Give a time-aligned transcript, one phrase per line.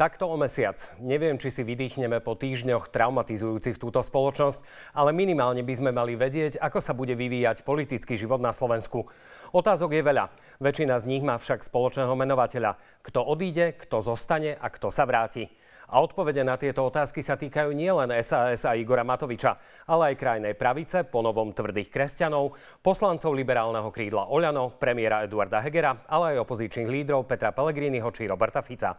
[0.00, 0.80] Takto o mesiac.
[0.96, 4.64] Neviem, či si vydýchneme po týždňoch traumatizujúcich túto spoločnosť,
[4.96, 9.04] ale minimálne by sme mali vedieť, ako sa bude vyvíjať politický život na Slovensku.
[9.52, 10.32] Otázok je veľa.
[10.56, 12.80] Väčšina z nich má však spoločného menovateľa.
[13.04, 15.52] Kto odíde, kto zostane a kto sa vráti.
[15.92, 20.54] A odpovede na tieto otázky sa týkajú nielen SAS a Igora Matoviča, ale aj krajnej
[20.56, 27.28] pravice, ponovom tvrdých kresťanov, poslancov liberálneho krídla Oľano, premiéra Eduarda Hegera, ale aj opozičných lídrov
[27.28, 28.96] Petra Pellegriniho či Roberta Fica.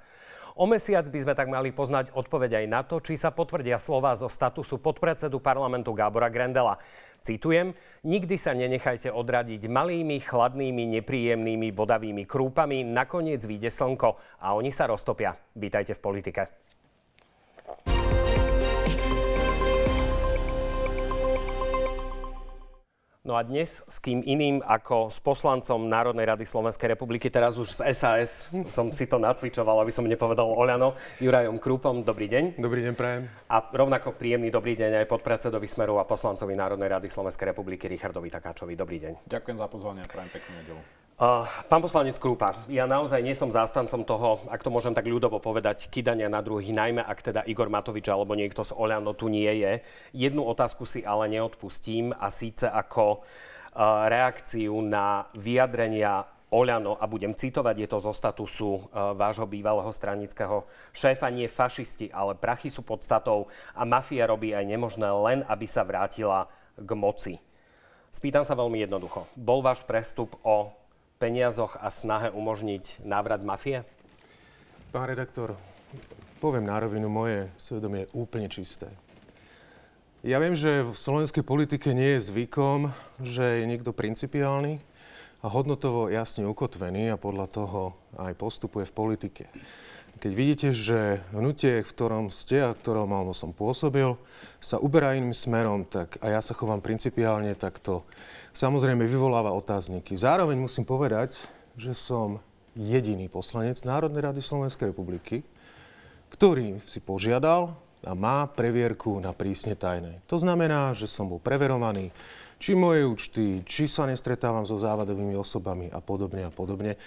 [0.59, 4.11] O mesiac by sme tak mali poznať odpoveď aj na to, či sa potvrdia slova
[4.19, 6.75] zo statusu podpredsedu parlamentu Gábora Grendela.
[7.21, 14.73] Citujem, nikdy sa nenechajte odradiť malými, chladnými, nepríjemnými bodavými krúpami, nakoniec vyjde slnko a oni
[14.73, 15.37] sa roztopia.
[15.53, 16.70] Vítajte v politike.
[23.21, 27.69] No a dnes s kým iným ako s poslancom Národnej rady Slovenskej republiky, teraz už
[27.77, 32.01] z SAS, som si to nacvičoval, aby som nepovedal Oľano, Jurajom Krúpom.
[32.01, 32.57] Dobrý deň.
[32.57, 33.29] Dobrý deň, prajem.
[33.45, 38.33] A rovnako príjemný dobrý deň aj podpredsedovi Smeru a poslancovi Národnej rady Slovenskej republiky Richardovi
[38.33, 38.73] Takáčovi.
[38.73, 39.29] Dobrý deň.
[39.29, 40.81] Ďakujem za pozvanie prajem peknú nedelu.
[41.20, 45.85] Pán poslanec Krúpa, ja naozaj nie som zástancom toho, ak to môžem tak ľudovo povedať,
[45.93, 49.85] kydania na druhých, najmä ak teda Igor Matovič alebo niekto z Oľano tu nie je.
[50.17, 53.21] Jednu otázku si ale neodpustím a síce ako
[54.09, 61.32] reakciu na vyjadrenia Oľano, a budem citovať, je to zo statusu vášho bývalého stranického šéfa,
[61.32, 66.51] nie fašisti, ale prachy sú podstatou a mafia robí aj nemožné len, aby sa vrátila
[66.75, 67.38] k moci.
[68.12, 69.29] Spýtam sa veľmi jednoducho.
[69.39, 70.75] Bol váš prestup o
[71.22, 73.85] peniazoch a snahe umožniť návrat mafie?
[74.89, 75.53] Pán redaktor,
[76.41, 78.89] poviem na rovinu, moje svedomie je úplne čisté.
[80.25, 82.89] Ja viem, že v slovenskej politike nie je zvykom,
[83.22, 84.81] že je niekto principiálny
[85.41, 87.81] a hodnotovo jasne ukotvený a podľa toho
[88.17, 89.45] aj postupuje v politike.
[90.21, 94.21] Keď vidíte, že hnutie, v ktorom ste a ktorom alebo som pôsobil,
[94.61, 98.05] sa uberá iným smerom, tak a ja sa chovám principiálne, tak to
[98.53, 100.13] samozrejme vyvoláva otázniky.
[100.13, 101.41] Zároveň musím povedať,
[101.73, 102.37] že som
[102.77, 105.41] jediný poslanec Národnej rady Slovenskej republiky,
[106.29, 107.73] ktorý si požiadal
[108.05, 110.21] a má previerku na prísne tajné.
[110.29, 112.13] To znamená, že som bol preverovaný,
[112.61, 117.01] či moje účty, či sa nestretávam so závadovými osobami a podobne a podobne.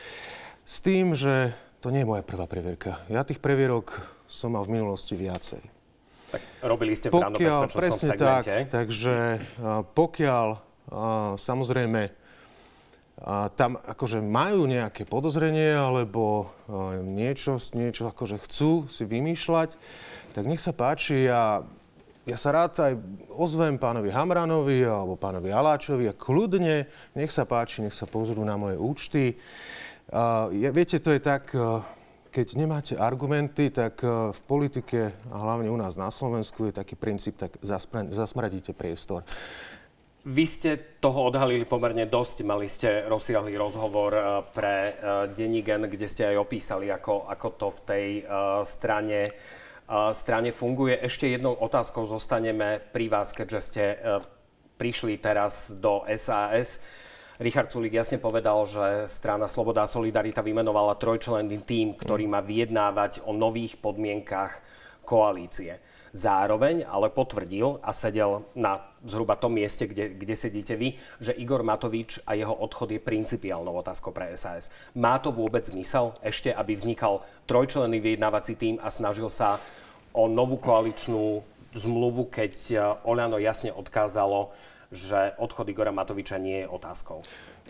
[0.66, 1.54] S tým, že
[1.84, 2.97] to nie je moja prvá previerka.
[3.12, 3.93] Ja tých previerok
[4.25, 5.61] som mal v minulosti viacej.
[6.33, 8.25] Tak robili ste v pokiaľ, presne segmente.
[8.25, 9.17] tak, takže
[9.93, 10.49] pokiaľ
[11.37, 12.09] samozrejme
[13.61, 16.49] tam akože majú nejaké podozrenie alebo
[17.05, 19.77] niečo, niečo akože chcú si vymýšľať,
[20.33, 21.69] tak nech sa páči a
[22.25, 22.97] ja sa rád aj
[23.37, 28.56] ozvem pánovi Hamranovi alebo pánovi Aláčovi a kľudne, nech sa páči, nech sa pozrú na
[28.56, 29.37] moje účty.
[30.14, 31.50] Ja, viete, to je tak,
[32.30, 33.98] keď nemáte argumenty, tak
[34.30, 37.58] v politike a hlavne u nás na Slovensku je taký princíp, tak
[38.14, 39.26] zasmradíte priestor.
[40.24, 40.70] Vy ste
[41.04, 42.48] toho odhalili pomerne dosť.
[42.48, 44.24] Mali ste rozsiahly rozhovor eh,
[44.56, 44.97] pre
[45.36, 49.28] Denigen, kde ste aj opísali, ako, ako to v tej uh, strane,
[49.84, 50.97] uh, strane funguje.
[50.97, 54.24] Ešte jednou otázkou zostaneme pri vás, keďže ste uh,
[54.80, 56.80] prišli teraz do SAS.
[57.43, 63.27] Richard Sulik jasne povedal, že strana Sloboda a Solidarita vymenovala trojčlenný tým, ktorý má vyjednávať
[63.27, 64.62] o nových podmienkach
[65.03, 65.83] koalície.
[66.15, 71.67] Zároveň ale potvrdil a sedel na zhruba tom mieste, kde, kde sedíte vy, že Igor
[71.67, 74.71] Matovič a jeho odchod je principiálnou otázkou pre SAS.
[74.95, 77.19] Má to vôbec zmysel ešte, aby vznikal
[77.51, 79.59] trojčlenný vyjednávací tým a snažil sa
[80.15, 81.43] o novú koaličnú
[81.75, 84.55] zmluvu, keď e, Oľano jasne odkázalo,
[84.93, 87.22] že odchod Igora Matoviča nie je otázkou?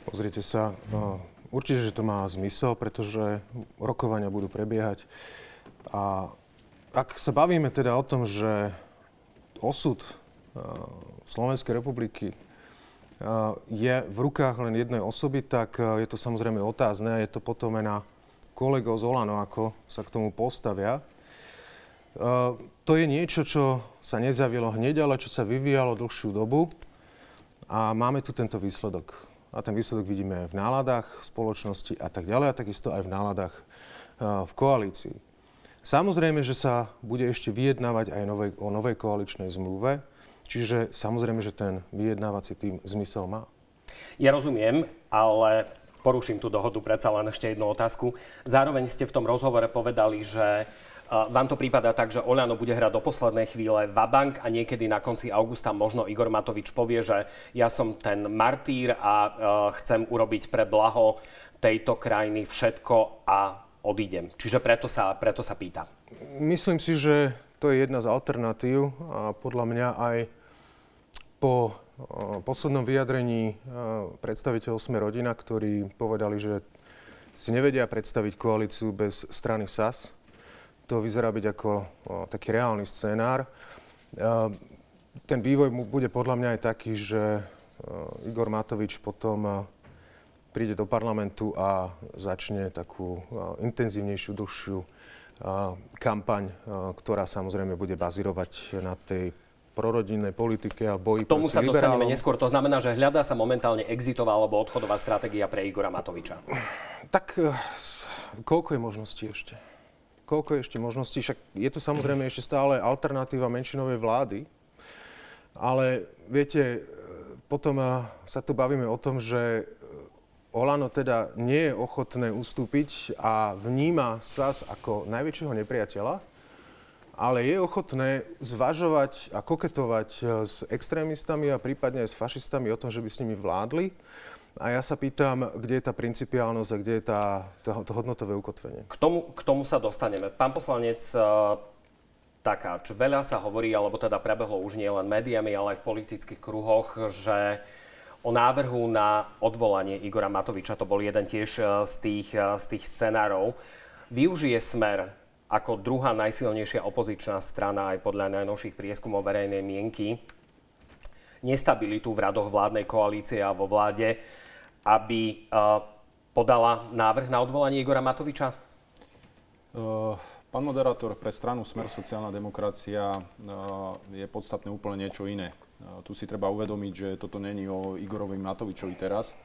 [0.08, 1.22] Pozrite sa, no,
[1.54, 3.42] určite, že to má zmysel, pretože
[3.78, 5.04] rokovania budú prebiehať
[5.92, 6.32] a
[6.94, 8.70] ak sa bavíme teda o tom, že
[9.58, 10.86] osud uh,
[11.26, 17.18] Slovenskej republiky uh, je v rukách len jednej osoby, tak uh, je to samozrejme otázne
[17.18, 17.96] a je to potom aj na
[18.54, 21.02] kolegov z Olano, ako sa k tomu postavia.
[22.86, 26.70] To je niečo, čo sa nezavilo hneď, ale čo sa vyvíjalo dlhšiu dobu
[27.68, 29.14] a máme tu tento výsledok.
[29.54, 33.54] A ten výsledok vidíme v náladách spoločnosti a tak ďalej, a takisto aj v náladách
[34.20, 35.14] v koalícii.
[35.84, 40.00] Samozrejme, že sa bude ešte vyjednávať aj novej, o novej koaličnej zmluve,
[40.48, 43.44] čiže samozrejme, že ten vyjednávací tým zmysel má.
[44.16, 45.68] Ja rozumiem, ale
[46.00, 48.16] poruším tú dohodu predsa len ešte jednu otázku.
[48.48, 50.66] Zároveň ste v tom rozhovore povedali, že
[51.10, 55.04] vám to prípada tak, že Oľano bude hrať do poslednej chvíle Vabank a niekedy na
[55.04, 59.14] konci augusta možno Igor Matovič povie, že ja som ten martýr a
[59.78, 61.20] chcem urobiť pre blaho
[61.60, 64.32] tejto krajiny všetko a odídem.
[64.36, 65.84] Čiže preto sa, preto sa pýtam.
[66.40, 70.16] Myslím si, že to je jedna z alternatív a podľa mňa aj
[71.40, 71.76] po
[72.42, 73.54] poslednom vyjadrení
[74.18, 76.64] predstaviteľov Sme rodina, ktorí povedali, že
[77.36, 80.10] si nevedia predstaviť koalíciu bez strany SAS.
[80.88, 81.70] To vyzerá byť ako
[82.28, 83.48] taký reálny scénár.
[85.24, 87.40] Ten vývoj bude podľa mňa aj taký, že
[88.28, 89.64] Igor Matovič potom
[90.52, 93.18] príde do parlamentu a začne takú
[93.64, 94.78] intenzívnejšiu, dlhšiu
[95.98, 96.52] kampaň,
[96.94, 99.34] ktorá samozrejme bude bazírovať na tej
[99.74, 101.98] prorodinnej politike a boji Tomu sa liberálom.
[101.98, 102.38] dostaneme neskôr.
[102.38, 106.38] To znamená, že hľadá sa momentálne exitová alebo odchodová stratégia pre Igora Matoviča.
[107.10, 107.50] Tak eh,
[108.46, 109.58] koľko je možností ešte?
[110.24, 111.20] Koľko je ešte možností?
[111.20, 114.38] Však je to samozrejme ešte stále alternatíva menšinovej vlády.
[115.54, 116.82] Ale viete, eh,
[117.46, 119.68] potom eh, sa tu bavíme o tom, že
[120.54, 126.34] Olano teda nie je ochotné ustúpiť a vníma SAS ako najväčšieho nepriateľa
[127.14, 132.78] ale je ochotné zvažovať a koketovať e, s extrémistami a prípadne aj s fašistami o
[132.78, 133.94] tom, že by s nimi vládli.
[134.54, 137.22] A ja sa pýtam, kde je tá principiálnosť a kde je tá,
[137.66, 138.86] to, to hodnotové ukotvenie.
[138.86, 140.30] K tomu, k tomu sa dostaneme.
[140.30, 141.58] Pán poslanec uh,
[142.46, 146.38] Takáč, veľa sa hovorí, alebo teda prebehlo už nie len médiami, ale aj v politických
[146.38, 147.58] kruhoch, že
[148.22, 152.84] o návrhu na odvolanie Igora Matoviča, to bol jeden tiež e, z tých, z tých
[152.84, 153.56] scenárov,
[154.12, 155.12] využije smer
[155.48, 160.20] ako druhá najsilnejšia opozičná strana aj podľa najnovších prieskumov verejnej mienky
[161.44, 164.16] nestabilitu v radoch vládnej koalície a vo vláde,
[164.84, 165.80] aby uh,
[166.36, 168.52] podala návrh na odvolanie Igora Matoviča?
[169.74, 170.14] Uh,
[170.52, 175.50] pán moderátor, pre stranu Smer sociálna demokracia uh, je podstatné úplne niečo iné.
[176.06, 179.36] Tu si treba uvedomiť, že toto není o Igorovi Matovičovi teraz.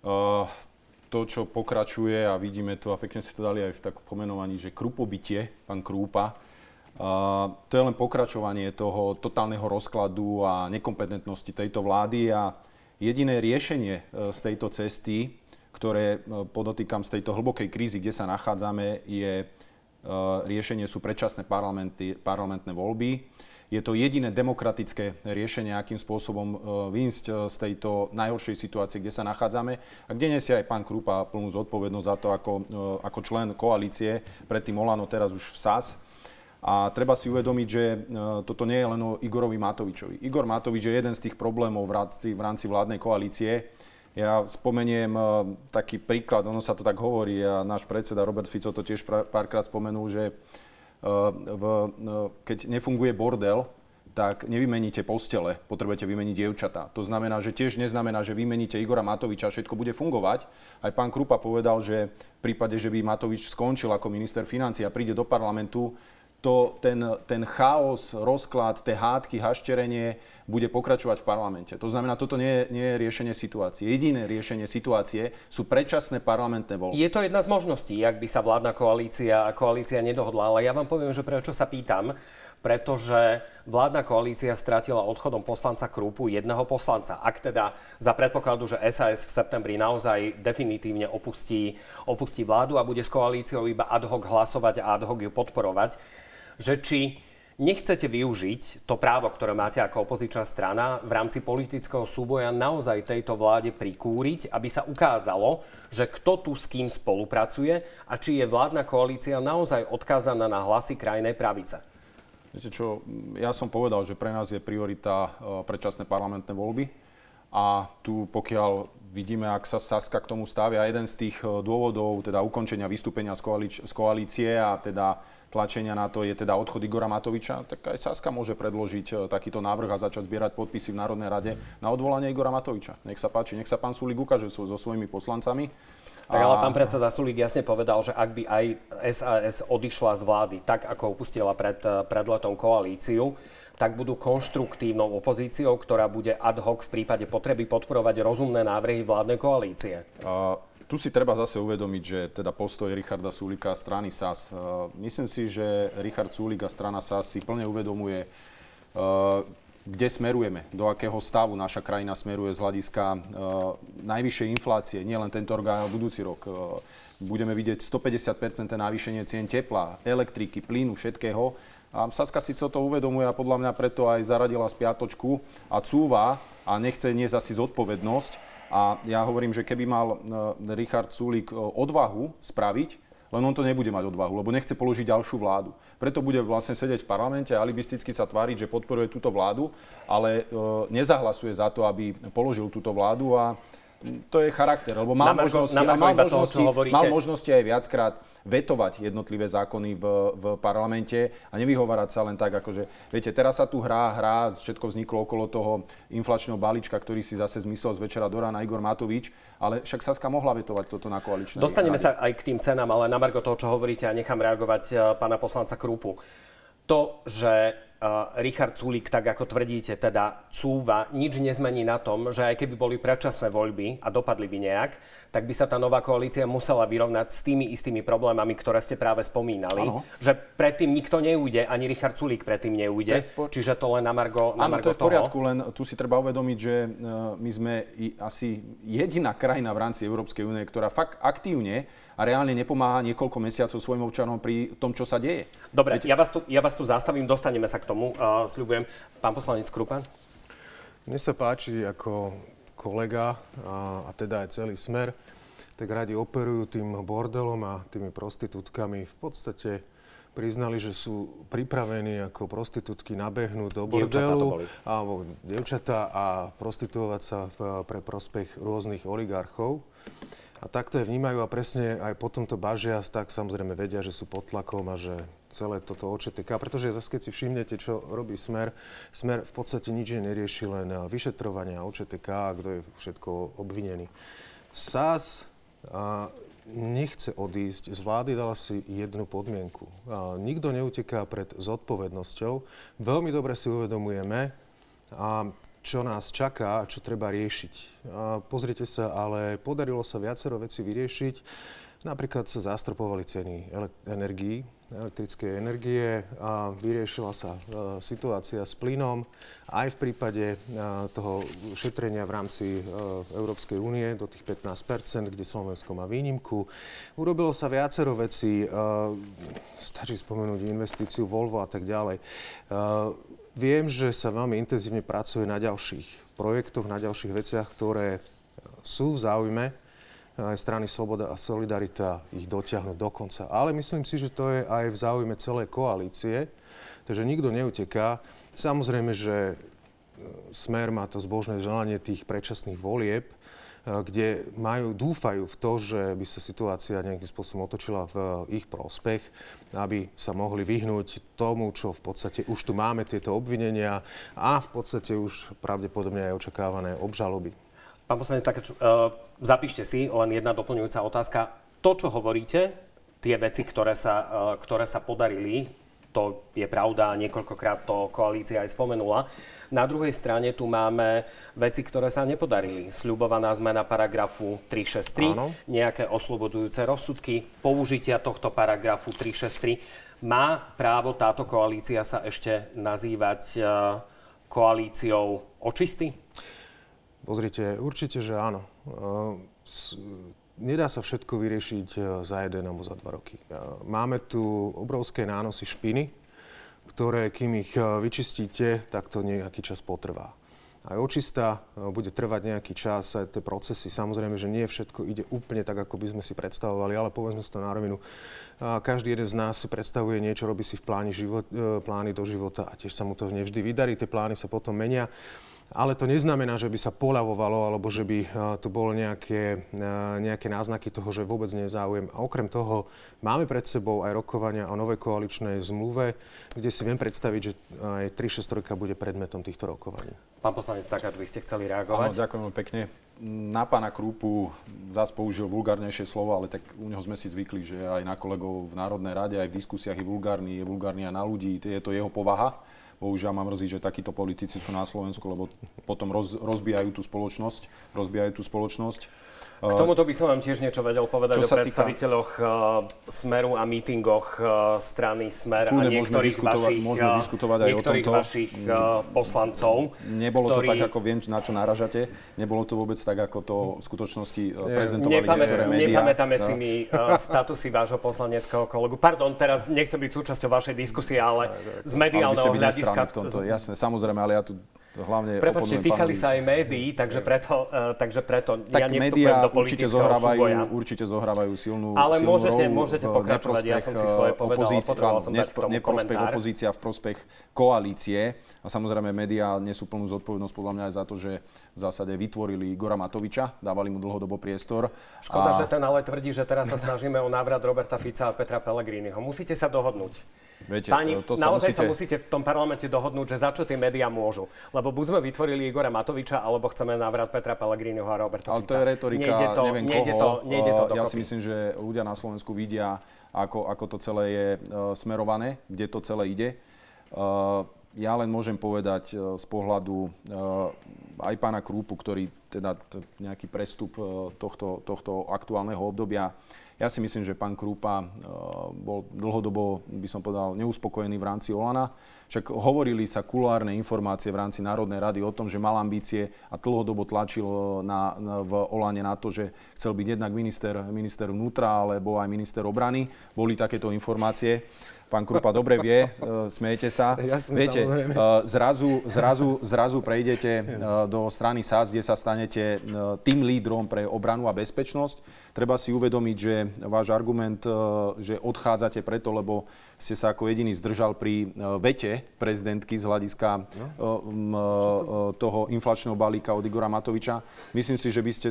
[0.00, 4.56] To, čo pokračuje a vidíme to, a pekne ste to dali aj v takom pomenovaní,
[4.56, 6.38] že krupobytie, pán Krúpa,
[7.66, 12.54] to je len pokračovanie toho totálneho rozkladu a nekompetentnosti tejto vlády a
[13.00, 15.40] jediné riešenie uh, z tejto cesty,
[15.72, 19.48] ktoré uh, podotýkam z tejto hlbokej krízy, kde sa nachádzame, je
[20.48, 23.20] riešenie sú predčasné parlamentné voľby
[23.70, 26.56] je to jediné demokratické riešenie, akým spôsobom e,
[26.90, 31.22] výjsť e, z tejto najhoršej situácie, kde sa nachádzame a kde nesie aj pán Krupa
[31.30, 32.62] plnú zodpovednosť za to ako, e,
[33.06, 36.02] ako člen koalície, predtým Olano, teraz už v SAS.
[36.60, 37.84] A treba si uvedomiť, že
[38.44, 40.20] toto nie je len o Igorovi Matovičovi.
[40.20, 43.72] Igor Matovič je jeden z tých problémov v rámci, v rámci vládnej koalície.
[44.12, 45.16] Ja spomeniem
[45.72, 49.64] taký príklad, ono sa to tak hovorí a náš predseda Robert Fico to tiež párkrát
[49.64, 50.36] spomenul, že
[51.00, 51.62] v,
[51.96, 53.64] no, keď nefunguje bordel,
[54.10, 56.90] tak nevymeníte postele, potrebujete vymeniť dievčatá.
[56.98, 60.50] To znamená, že tiež neznamená, že vymeníte Igora Matoviča a všetko bude fungovať.
[60.82, 62.10] Aj pán Krupa povedal, že
[62.42, 65.94] v prípade, že by Matovič skončil ako minister financí a príde do parlamentu,
[66.40, 70.16] to, ten, ten chaos, rozklad, tie hádky, hašterenie
[70.48, 71.72] bude pokračovať v parlamente.
[71.76, 73.86] To znamená, toto nie nie je riešenie situácie.
[73.86, 76.96] Jediné riešenie situácie sú predčasné parlamentné voľby.
[76.96, 80.72] Je to jedna z možností, ak by sa vládna koalícia a koalícia nedohodla, ale ja
[80.72, 82.16] vám poviem, že prečo sa pýtam,
[82.60, 87.16] pretože vládna koalícia stratila odchodom poslanca Krúpu jedného poslanca.
[87.24, 93.00] Ak teda za predpokladu, že SAS v septembri naozaj definitívne opustí, opustí vládu a bude
[93.00, 95.96] s koalíciou iba ad hoc hlasovať a ad hoc ju podporovať,
[96.60, 97.16] že či
[97.60, 103.36] nechcete využiť to právo, ktoré máte ako opozičná strana v rámci politického súboja naozaj tejto
[103.36, 105.60] vláde prikúriť, aby sa ukázalo,
[105.92, 110.96] že kto tu s kým spolupracuje a či je vládna koalícia naozaj odkázaná na hlasy
[110.96, 111.84] krajnej pravice.
[112.50, 113.04] Viete čo,
[113.38, 115.30] ja som povedal, že pre nás je priorita e,
[115.62, 116.90] predčasné parlamentné voľby
[117.54, 122.22] a tu pokiaľ vidíme, ak sa Saska k tomu stavia, jeden z tých e, dôvodov,
[122.22, 125.18] teda ukončenia vystúpenia z, koalície, z koalície a teda
[125.50, 129.58] tlačenia na to je teda odchod Igora Matoviča, tak aj Saska môže predložiť e, takýto
[129.58, 131.52] návrh a začať zbierať podpisy v Národnej rade
[131.82, 133.02] na odvolanie Igora Matoviča.
[133.02, 135.68] Nech sa páči, nech sa pán Sulik ukáže so svojimi poslancami.
[136.30, 138.64] Tak ale pán predseda Sulík jasne povedal, že ak by aj
[139.10, 143.34] SAS odišla z vlády tak, ako opustila pred, e, pred letom koalíciu,
[143.80, 149.40] tak budú konštruktívnou opozíciou, ktorá bude ad hoc v prípade potreby podporovať rozumné návrhy vládnej
[149.40, 150.04] koalície.
[150.20, 150.60] Uh,
[150.90, 154.50] tu si treba zase uvedomiť, že teda postoj Richarda Sulika a strany SAS.
[154.98, 159.38] Myslím si, že Richard Sulik a strana SAS si plne uvedomuje, eh,
[159.86, 163.20] kde smerujeme, do akého stavu naša krajina smeruje z hľadiska eh,
[164.02, 166.42] najvyššej inflácie, nielen tento rok, ale budúci rok.
[167.22, 171.54] Budeme vidieť 150% navýšenie cien tepla, elektriky, plynu, všetkého.
[171.90, 176.78] A Saska si to uvedomuje a podľa mňa preto aj zaradila spiatočku a cúva a
[176.78, 178.32] nechce niesť asi zodpovednosť
[178.70, 180.16] a ja hovorím, že keby mal e,
[180.78, 185.38] Richard Sulik e, odvahu spraviť len on to nebude mať odvahu, lebo nechce položiť ďalšiu
[185.38, 185.70] vládu.
[186.02, 189.70] Preto bude vlastne sedieť v parlamente a alibisticky sa tváriť, že podporuje túto vládu,
[190.10, 190.54] ale e,
[190.90, 193.54] nezahlasuje za to, aby položil túto vládu a
[194.32, 198.14] to je charakter, lebo mal, možnosti, a mal, možnosti, toho, mal možnosti aj viackrát
[198.48, 200.04] vetovať jednotlivé zákony v,
[200.40, 204.88] v parlamente a nevyhovárať sa len tak, akože, viete, teraz sa tu hrá, hrá, všetko
[204.88, 205.72] vzniklo okolo toho
[206.08, 209.28] inflačného balíčka, ktorý si zase zmyslel z večera do rána Igor Matovič,
[209.60, 212.04] ale však Saska mohla vetovať toto na koaličnej Dostaneme rade.
[212.08, 214.98] sa aj k tým cenám, ale na margo toho, čo hovoríte, a nechám reagovať eh,
[215.20, 216.16] pána poslanca Krúpu.
[216.88, 217.76] To, že
[218.40, 222.96] Richard Sulík, tak ako tvrdíte, teda cúva, nič nezmení na tom, že aj keby boli
[222.96, 224.92] predčasné voľby a dopadli by nejak,
[225.28, 229.20] tak by sa tá nová koalícia musela vyrovnať s tými istými problémami, ktoré ste práve
[229.20, 229.84] spomínali.
[229.84, 230.08] Ano.
[230.16, 233.52] Že predtým nikto neújde, ani Richard Sulík predtým neújde, po...
[233.52, 235.46] čiže to len na Margo, na Áno, to je v poriadku, toho.
[235.52, 236.88] len tu si treba uvedomiť, že uh,
[237.36, 241.84] my sme i, asi jediná krajina v rámci Európskej únie, ktorá fakt aktívne
[242.20, 245.48] a reálne nepomáha niekoľko mesiacov svojim občanom pri tom, čo sa deje.
[245.72, 248.84] Dobre, ja vás, tu, ja vás tu zastavím, dostaneme sa k tomu, uh, sľubujem.
[249.24, 250.04] Pán poslanec Krupan?
[251.08, 252.36] Mne sa páči ako
[252.76, 255.16] kolega a, a teda aj celý smer,
[255.80, 259.08] tak radi operujú tým bordelom a tými prostitútkami.
[259.08, 259.80] V podstate
[260.36, 266.24] priznali, že sú pripravení ako prostitútky nabehnúť do bordelu alebo dievčatá a
[266.60, 269.80] prostituovať sa v, pre prospech rôznych oligarchov.
[270.60, 274.28] A takto je vnímajú a presne aj po tomto bažia, tak samozrejme vedia, že sú
[274.28, 278.76] pod tlakom a že celé toto OČTK, pretože zase keď si všimnete, čo robí Smer,
[279.08, 284.06] Smer v podstate nič nerieši, len vyšetrovania OČTK a kto je všetko obvinený.
[284.70, 285.48] SAS
[285.88, 286.28] a,
[286.70, 289.88] nechce odísť z vlády, dala si jednu podmienku.
[290.06, 292.62] A, nikto neuteká pred zodpovednosťou.
[293.00, 294.52] Veľmi dobre si uvedomujeme,
[295.10, 295.50] a
[295.80, 298.04] čo nás čaká a čo treba riešiť.
[298.48, 301.34] Pozrite sa, ale podarilo sa viacero vecí vyriešiť.
[302.00, 303.76] Napríklad sa zastropovali ceny
[304.08, 307.60] energií, elektrickej energie a vyriešila sa e,
[308.00, 309.22] situácia s plynom
[309.68, 310.56] aj v prípade e,
[311.12, 311.44] toho
[311.76, 312.82] šetrenia v rámci e,
[313.36, 316.64] Európskej únie do tých 15% kde Slovensko má výnimku.
[317.20, 318.64] Urobilo sa viacero vecí,
[319.76, 322.16] stačí spomenúť investíciu Volvo a tak ďalej.
[323.58, 328.22] Viem, že sa veľmi intenzívne pracuje na ďalších projektoch, na ďalších veciach, ktoré
[328.80, 329.64] sú v záujme
[330.40, 333.50] aj strany Sloboda a Solidarita ich dotiahnuť do konca.
[333.50, 336.48] Ale myslím si, že to je aj v záujme celej koalície,
[337.04, 338.22] takže nikto neuteká.
[338.56, 339.54] Samozrejme, že e,
[340.54, 343.39] Smer má to zbožné želanie tých predčasných volieb, E,
[343.84, 349.24] kde majú, dúfajú v to, že by sa situácia nejakým spôsobom otočila v ich prospech,
[349.72, 354.04] aby sa mohli vyhnúť tomu, čo v podstate už tu máme, tieto obvinenia
[354.36, 357.56] a v podstate už pravdepodobne aj očakávané obžaloby.
[358.04, 361.40] Pán poslanec, tak, uh, zapíšte si len jedna doplňujúca otázka.
[361.80, 362.74] To, čo hovoríte,
[363.22, 365.79] tie veci, ktoré sa, uh, ktoré sa podarili
[366.10, 369.30] to je pravda, niekoľkokrát to koalícia aj spomenula.
[369.70, 371.22] Na druhej strane tu máme
[371.54, 372.90] veci, ktoré sa nepodarili.
[372.90, 375.54] Sľubovaná zmena paragrafu 363, Áno.
[375.70, 380.26] nejaké oslobodzujúce rozsudky, použitia tohto paragrafu 363.
[380.26, 383.66] Má právo táto koalícia sa ešte nazývať uh,
[384.50, 386.12] koalíciou očisty?
[387.24, 388.66] Pozrite, určite, že áno.
[390.60, 393.40] Nedá sa všetko vyriešiť e, za jeden alebo za dva roky.
[393.40, 393.44] E,
[393.88, 394.44] máme tu
[394.76, 396.12] obrovské nánosy špiny,
[396.92, 400.36] ktoré, kým ich e, vyčistíte, tak to nejaký čas potrvá.
[400.80, 405.60] Aj očista bude trvať nejaký čas, aj tie procesy, samozrejme, že nie všetko ide úplne
[405.60, 408.00] tak, ako by sme si predstavovali, ale povedzme si to na rovinu.
[408.64, 411.44] Každý jeden z nás si predstavuje niečo, robí si v pláni, život,
[411.84, 415.04] plány do života a tiež sa mu to nevždy vydarí, tie plány sa potom menia.
[415.70, 420.14] Ale to neznamená, že by sa poľavovalo, alebo že by eh, tu bolo nejaké, eh,
[420.18, 422.10] nejaké náznaky toho, že vôbec nie je záujem.
[422.10, 422.90] A okrem toho
[423.22, 426.18] máme pred sebou aj rokovania o novej koaličnej zmluve,
[426.58, 430.10] kde si viem predstaviť, že aj 363 bude predmetom týchto rokovaní.
[430.42, 432.10] Pán poslanec Sakar, vy ste chceli reagovať?
[432.10, 432.80] Áno, ďakujem pekne.
[433.20, 434.48] Na pána Krúpu
[434.88, 438.72] zás použil vulgárnejšie slovo, ale tak u neho sme si zvykli, že aj na kolegov
[438.72, 441.92] v Národnej rade, aj v diskusiách je vulgárny, je vulgárny aj na ľudí, je to
[441.92, 442.56] jeho povaha.
[443.00, 445.48] Bohužiaľ ma mrzí, že takíto politici sú na Slovensku, lebo
[445.88, 447.96] potom roz, rozbijajú tú spoločnosť.
[447.96, 449.08] Rozbijajú tú spoločnosť.
[449.60, 452.48] K tomuto by som vám tiež niečo vedel povedať o predstaviteľoch týka...
[452.48, 457.80] uh, Smeru a mítingoch uh, strany Smer Kúne, a niektorých vašich, môžeme diskutovať aj o
[457.84, 458.10] tomto.
[458.10, 459.92] vašich uh, poslancov.
[460.08, 460.64] Nebolo ktorí...
[460.64, 462.08] to tak, ako viem, na čo naražate.
[462.40, 465.88] Nebolo to vôbec tak, ako to v skutočnosti uh, prezentovali Nepamät, niektoré médiá.
[465.92, 466.44] Nepamätáme no.
[466.48, 468.96] si mi uh, statusy vášho poslaneckého kolegu.
[468.96, 471.52] Pardon, teraz nechcem byť súčasťou vašej diskusie, ale
[471.84, 473.12] z mediálneho hľadiska...
[473.44, 474.56] Jasné, samozrejme, ale ja tu
[474.92, 479.30] hlavne Prepačte, týkali pánovi- sa aj médií, takže preto, uh, takže preto tak ja nevstupujem
[479.30, 480.58] do určite politického zohrávajú, súboja.
[480.66, 484.58] určite zohrávajú silnú, Ale silnú môžete- rolu môžete pokračovať, ja som si svoje eh, povedal,
[484.66, 486.32] opozície- potreboval som dať k tomu neprospech komentár.
[486.32, 487.18] opozícia v prospech
[487.54, 488.20] koalície.
[488.60, 491.32] A samozrejme médiá nesú plnú zodpovednosť podľa mňa aj za to, že
[491.70, 494.90] v zásade vytvorili Igora Matoviča, dávali mu dlhodobo priestor.
[495.20, 498.32] Škoda, A- že ten ale tvrdí, že teraz sa snažíme o návrat Roberta Fica a
[498.32, 499.18] Petra Pellegriniho.
[499.18, 500.26] Musíte sa dohodnúť.
[500.68, 503.64] Viete, Páni, to sa naozaj sa musíte- musíte v tom parlamente dohodnúť, že za čo
[503.64, 504.44] tie médiá môžu.
[504.70, 508.70] Lebo buď sme vytvorili Igora Matoviča, alebo chceme návrat Petra Pellegriniho a Roberta Ale Fica.
[508.70, 510.20] to je retorika, nejde to, neviem nejde koho.
[510.20, 513.00] To, nejde to Uh, ja si myslím, že ľudia na Slovensku vidia,
[513.32, 516.48] ako, ako to celé je uh, smerované, kde to celé ide.
[517.10, 517.66] Uh,
[517.98, 520.14] ja len môžem povedať uh, z pohľadu
[521.20, 523.92] aj pána Krúpu, ktorý teda t- nejaký prestup
[524.40, 526.32] tohto, tohto aktuálneho obdobia.
[526.80, 531.52] Ja si myslím, že pán Krúpa uh, bol dlhodobo, by som povedal, neuspokojený v rámci
[531.52, 531.92] Olana.
[532.32, 536.56] Však hovorili sa kulárne informácie v rámci Národnej rady o tom, že mal ambície a
[536.56, 541.28] dlhodobo tlačil uh, na, na, v Olane na to, že chcel byť jednak minister, minister
[541.28, 543.04] vnútra alebo aj minister obrany.
[543.36, 544.64] Boli takéto informácie.
[545.10, 547.18] Pán Krupa dobre vie, uh, smejete sa.
[547.18, 548.14] Jasne, Viete, samozrejme.
[548.14, 552.78] uh, zrazu, zrazu, zrazu prejdete uh, do strany SAS, kde sa stanete
[553.26, 555.50] tým lídrom pre obranu a bezpečnosť.
[555.50, 556.54] Treba si uvedomiť, že
[556.86, 557.58] váš argument,
[558.22, 559.66] že odchádzate preto, lebo
[559.98, 561.50] ste sa ako jediný zdržal pri
[561.82, 563.66] vete prezidentky z hľadiska
[563.98, 567.42] uh, toho inflačného balíka od Igora Matoviča.
[567.74, 568.48] Myslím si, že by ste,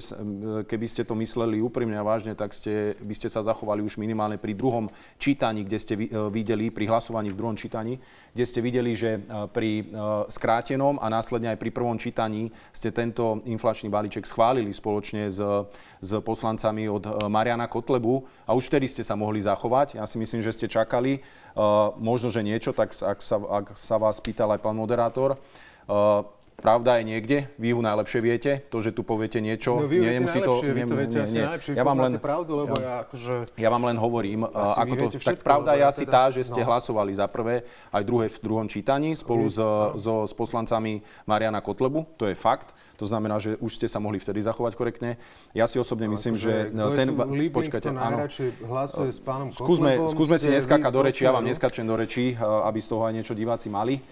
[0.68, 4.36] keby ste to mysleli úprimne a vážne, tak ste, by ste sa zachovali už minimálne
[4.36, 8.02] pri druhom čítaní, kde ste vi- uh, videli, pri hlasovaní v druhom čítaní,
[8.34, 12.90] kde ste videli, že uh, pri uh, skrátenom a následne aj pri prvom čítaní ste
[12.90, 15.38] tento inflačný balíček schválili spoločne s,
[16.02, 20.02] s poslancami od uh, Mariana Kotlebu a už vtedy ste sa mohli zachovať.
[20.02, 21.22] Ja si myslím, že ste čakali,
[22.00, 25.36] možno, že niečo, tak ak sa, ak sa vás pýtal aj pán moderátor.
[26.60, 28.52] Pravda je niekde, vy ju najlepšie viete.
[28.68, 31.36] To, že tu poviete niečo, No vy viete nemusí najlepšie, vy to viete nie- asi
[31.40, 31.46] nie.
[31.48, 33.36] najlepšie, Ja vám len, pravdu, lebo ja, akože...
[33.56, 36.24] ja vám len hovorím, ako to, viete tak všetko, pravda je ja asi teda- tá,
[36.30, 36.68] že ste no.
[36.68, 37.64] hlasovali za prvé,
[37.96, 39.56] aj druhé v druhom čítaní spolu s,
[40.04, 42.76] so, s poslancami Mariana Kotlebu, to je fakt.
[43.00, 45.16] To znamená, že už ste sa mohli vtedy zachovať korektne.
[45.56, 47.08] Ja si osobne myslím, že Kto ten...
[47.08, 51.24] je tu počkajte, kto najradšej hlasuje s pánom Skúsme, Kotlebom, skúsme si neskákať do rečí,
[51.24, 54.04] ja vám neskačem do rečí, uh, aby z toho aj niečo diváci mali.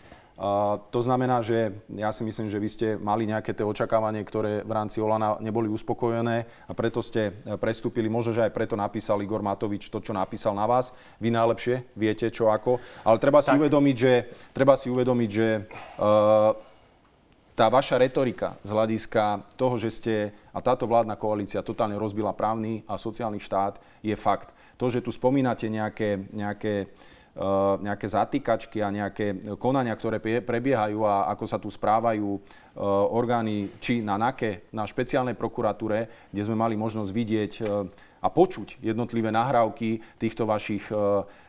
[0.93, 4.69] To znamená, že ja si myslím, že vy ste mali nejaké tie očakávanie, ktoré v
[4.69, 9.41] rámci Olana neboli uspokojené a preto ste eh, prestúpili, možno, že aj preto napísal Igor
[9.41, 10.93] Matovič to, čo napísal na vás.
[11.17, 12.78] Vy najlepšie viete, čo ako.
[13.02, 13.65] Ale treba si Tak.
[13.65, 14.13] uvedomiť, že,
[14.54, 15.47] treba si uvedomiť, že
[15.97, 16.54] uh,
[17.58, 20.13] tá vaša retorika z hľadiska toho, že ste
[20.54, 24.54] a táto vládna koalícia totálne rozbila právny a sociálny štát, je fakt.
[24.78, 27.16] To, že tu spomínate nejaké, nejaké, uh,
[27.86, 32.41] nejaké zatýkačky a nejaké konania, ktoré prebiehajú a ako sa tu správajú uh,
[33.13, 37.86] orgány či na NAKE, na špeciálnej prokuratúre, kde sme mali možnosť vidieť uh,
[38.17, 40.89] a počuť jednotlivé nahrávky týchto vašich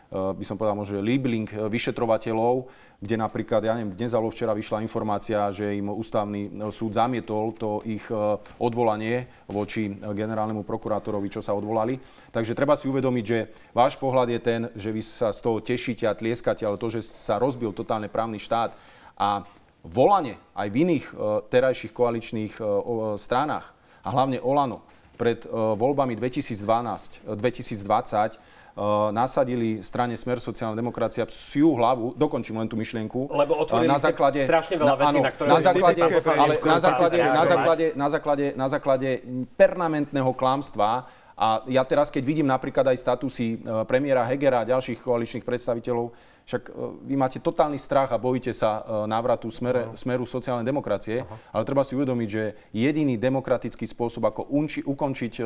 [0.09, 2.65] by som povedal možno, že libling uh, vyšetrovateľov,
[2.99, 7.53] kde napríklad, ja neviem, dnes alebo včera vyšla informácia, že im ústavný uh, súd zamietol
[7.53, 8.09] to ich
[8.57, 12.01] odvolanie voči generálnemu prokurátorovi, čo sa odvolali.
[12.33, 13.39] Takže treba si uvedomiť, že
[13.77, 17.05] váš pohľad je ten, že vy sa z toho tešíte a tlieskate, ale to, že
[17.05, 18.73] sa rozbil totálne právny štát
[19.19, 19.45] a
[19.85, 21.05] volanie aj v iných
[21.53, 22.55] terajších koaličných
[23.19, 23.67] stranách
[24.05, 24.85] a hlavne Olano
[25.19, 28.58] pred voľbami 2012, uh, 2020 uh,
[29.11, 33.31] nasadili strane Smer sociálna demokracia psiu hlavu, dokončím len tú myšlienku.
[33.31, 37.17] Lebo otvorili uh, ste strašne veľa vecí, áno, na ktoré na základe, ale na základe,
[37.19, 39.11] na základe, na základe, na základe
[39.59, 44.99] permanentného klamstva a ja teraz, keď vidím napríklad aj statusy e, premiéra Hegera a ďalších
[44.99, 46.11] koaličných predstaviteľov,
[46.49, 51.29] však e, vy máte totálny strach a bojíte sa e, návratu smere, smeru sociálnej demokracie,
[51.53, 55.43] ale treba si uvedomiť, že jediný demokratický spôsob, ako unči, ukončiť e,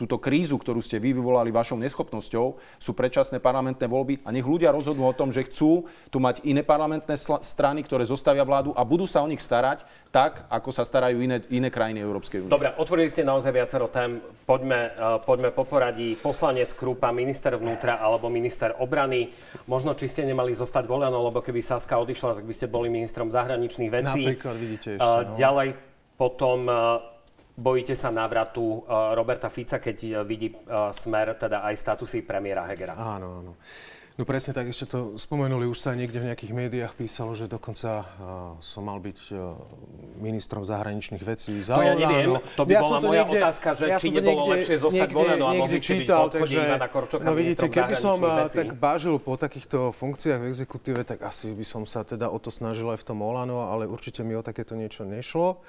[0.00, 2.46] túto krízu, ktorú ste vy vyvolali vašou neschopnosťou,
[2.80, 6.64] sú predčasné parlamentné voľby a nech ľudia rozhodnú o tom, že chcú tu mať iné
[6.64, 11.20] parlamentné strany, ktoré zostavia vládu a budú sa o nich starať tak, ako sa starajú
[11.20, 12.52] iné, iné krajiny Európskej únie.
[12.52, 14.24] Dobre, otvorili ste naozaj viacero tém.
[14.48, 14.96] Poďme,
[15.28, 16.16] poďme po poradí.
[16.16, 19.28] Poslanec Krupa, minister vnútra alebo minister obrany.
[19.68, 23.26] Možno, či ste nemali zostať voľano, lebo keby Saska odišla, tak by ste boli ministrom
[23.26, 24.22] zahraničných vecí.
[24.22, 25.34] Napríklad, vidíte ešte, no.
[25.34, 25.68] Ďalej
[26.14, 27.02] potom uh,
[27.58, 30.54] bojíte sa návratu uh, Roberta Fica, keď uh, vidí
[30.94, 32.94] smer, teda aj statusy premiéra Hegera.
[32.94, 33.52] Áno, áno.
[34.18, 38.02] No presne tak, ešte to spomenuli, už sa niekde v nejakých médiách písalo, že dokonca
[38.02, 39.54] uh, som mal byť uh,
[40.18, 43.84] ministrom zahraničných vecí za To ja neviem, to by ja bola moja niekde, otázka, že
[43.86, 46.60] ja či nebolo niekde, lepšie zostať niekde, Olano a mohli čítal, byť takže,
[47.22, 51.62] No vidíte, keby som uh, tak bážil po takýchto funkciách v exekutíve, tak asi by
[51.62, 54.74] som sa teda o to snažil aj v tom Olano, ale určite mi o takéto
[54.74, 55.62] niečo nešlo.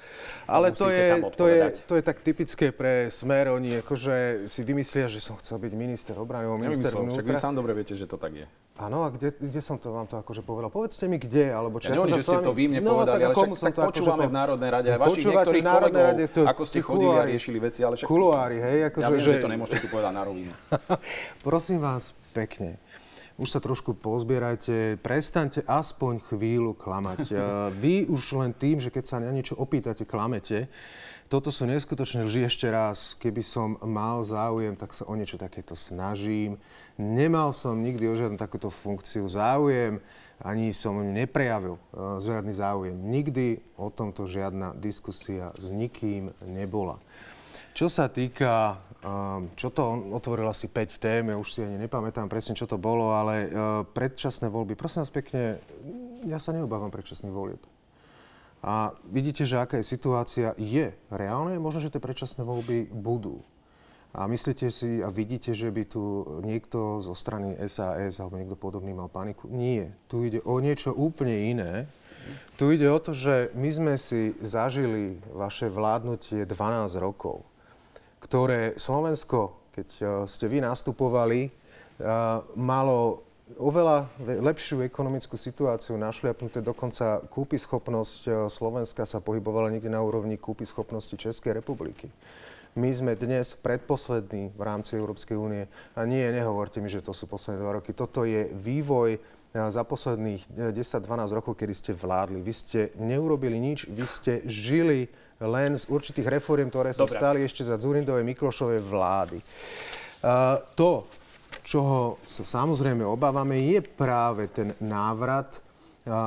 [0.50, 5.06] Ale to je, to, je, to je tak typické pre Smer, oni akože si vymyslia,
[5.06, 7.22] že som chcel byť minister obrany, minister vnútra.
[7.22, 8.39] Však vy sám dobre viete, že to tak je.
[8.80, 10.72] Áno, a kde, kde som to vám to akože povedal?
[10.72, 11.92] Povedzte mi, kde, alebo čo.
[11.92, 14.24] Ja, ja neviem, že ste to vy mne no, povedali, ale však tak akože počúvame
[14.24, 17.80] v Národnej rade aj vašich niektorých kolegov, rade, to, ako ste chodili a riešili veci,
[17.84, 18.08] ale však...
[18.08, 19.04] Kuluári, hej, akože...
[19.04, 20.52] Ja viem, že, že to nemôžete tu povedať na rovinu.
[21.48, 22.80] Prosím vás pekne,
[23.36, 27.36] už sa trošku pozbierajte, prestaňte aspoň chvíľu klamať.
[27.84, 30.72] Vy už len tým, že keď sa na niečo opýtate, klamete,
[31.30, 33.14] toto sú neskutočné lži ešte raz.
[33.14, 36.58] Keby som mal záujem, tak sa o niečo takéto snažím.
[36.98, 40.02] Nemal som nikdy o žiadnu takúto funkciu záujem,
[40.42, 42.96] ani som neprejavil uh, žiadny záujem.
[42.98, 46.98] Nikdy o tomto žiadna diskusia s nikým nebola.
[47.78, 52.26] Čo sa týka, um, čo to otvoril asi 5 tém, ja už si ani nepamätám
[52.26, 54.74] presne, čo to bolo, ale uh, predčasné voľby.
[54.74, 55.62] Prosím vás pekne,
[56.26, 57.62] ja sa neobávam predčasných volieb.
[58.60, 60.52] A vidíte, že aká je situácia.
[60.60, 63.40] Je reálne, možno, že tie predčasné voľby budú.
[64.10, 68.90] A myslíte si a vidíte, že by tu niekto zo strany SAS alebo niekto podobný
[68.90, 69.46] mal paniku?
[69.46, 69.94] Nie.
[70.10, 71.86] Tu ide o niečo úplne iné.
[72.58, 77.46] Tu ide o to, že my sme si zažili vaše vládnutie 12 rokov,
[78.20, 81.52] ktoré Slovensko, keď eh, ste vy nastupovali, eh,
[82.58, 90.04] malo oveľa lepšiu ekonomickú situáciu našliapnuté, dokonca kúpy schopnosť e, Slovenska sa pohybovala niekde na
[90.04, 92.12] úrovni kúpy schopnosti Českej republiky.
[92.78, 95.66] My sme dnes predposlední v rámci Európskej únie.
[95.98, 97.90] A nie, nehovorte mi, že to sú posledné dva roky.
[97.90, 99.20] Toto je vývoj e,
[99.54, 102.38] za posledných 10-12 e, rokov, kedy ste vládli.
[102.38, 105.10] Vy ste neurobili nič, vy ste žili
[105.40, 109.40] len z určitých reforiem, ktoré sa stali ešte za Zurindovej Miklošovej vlády.
[110.20, 111.08] Uh, to,
[111.66, 115.62] čoho sa samozrejme obávame, je práve ten návrat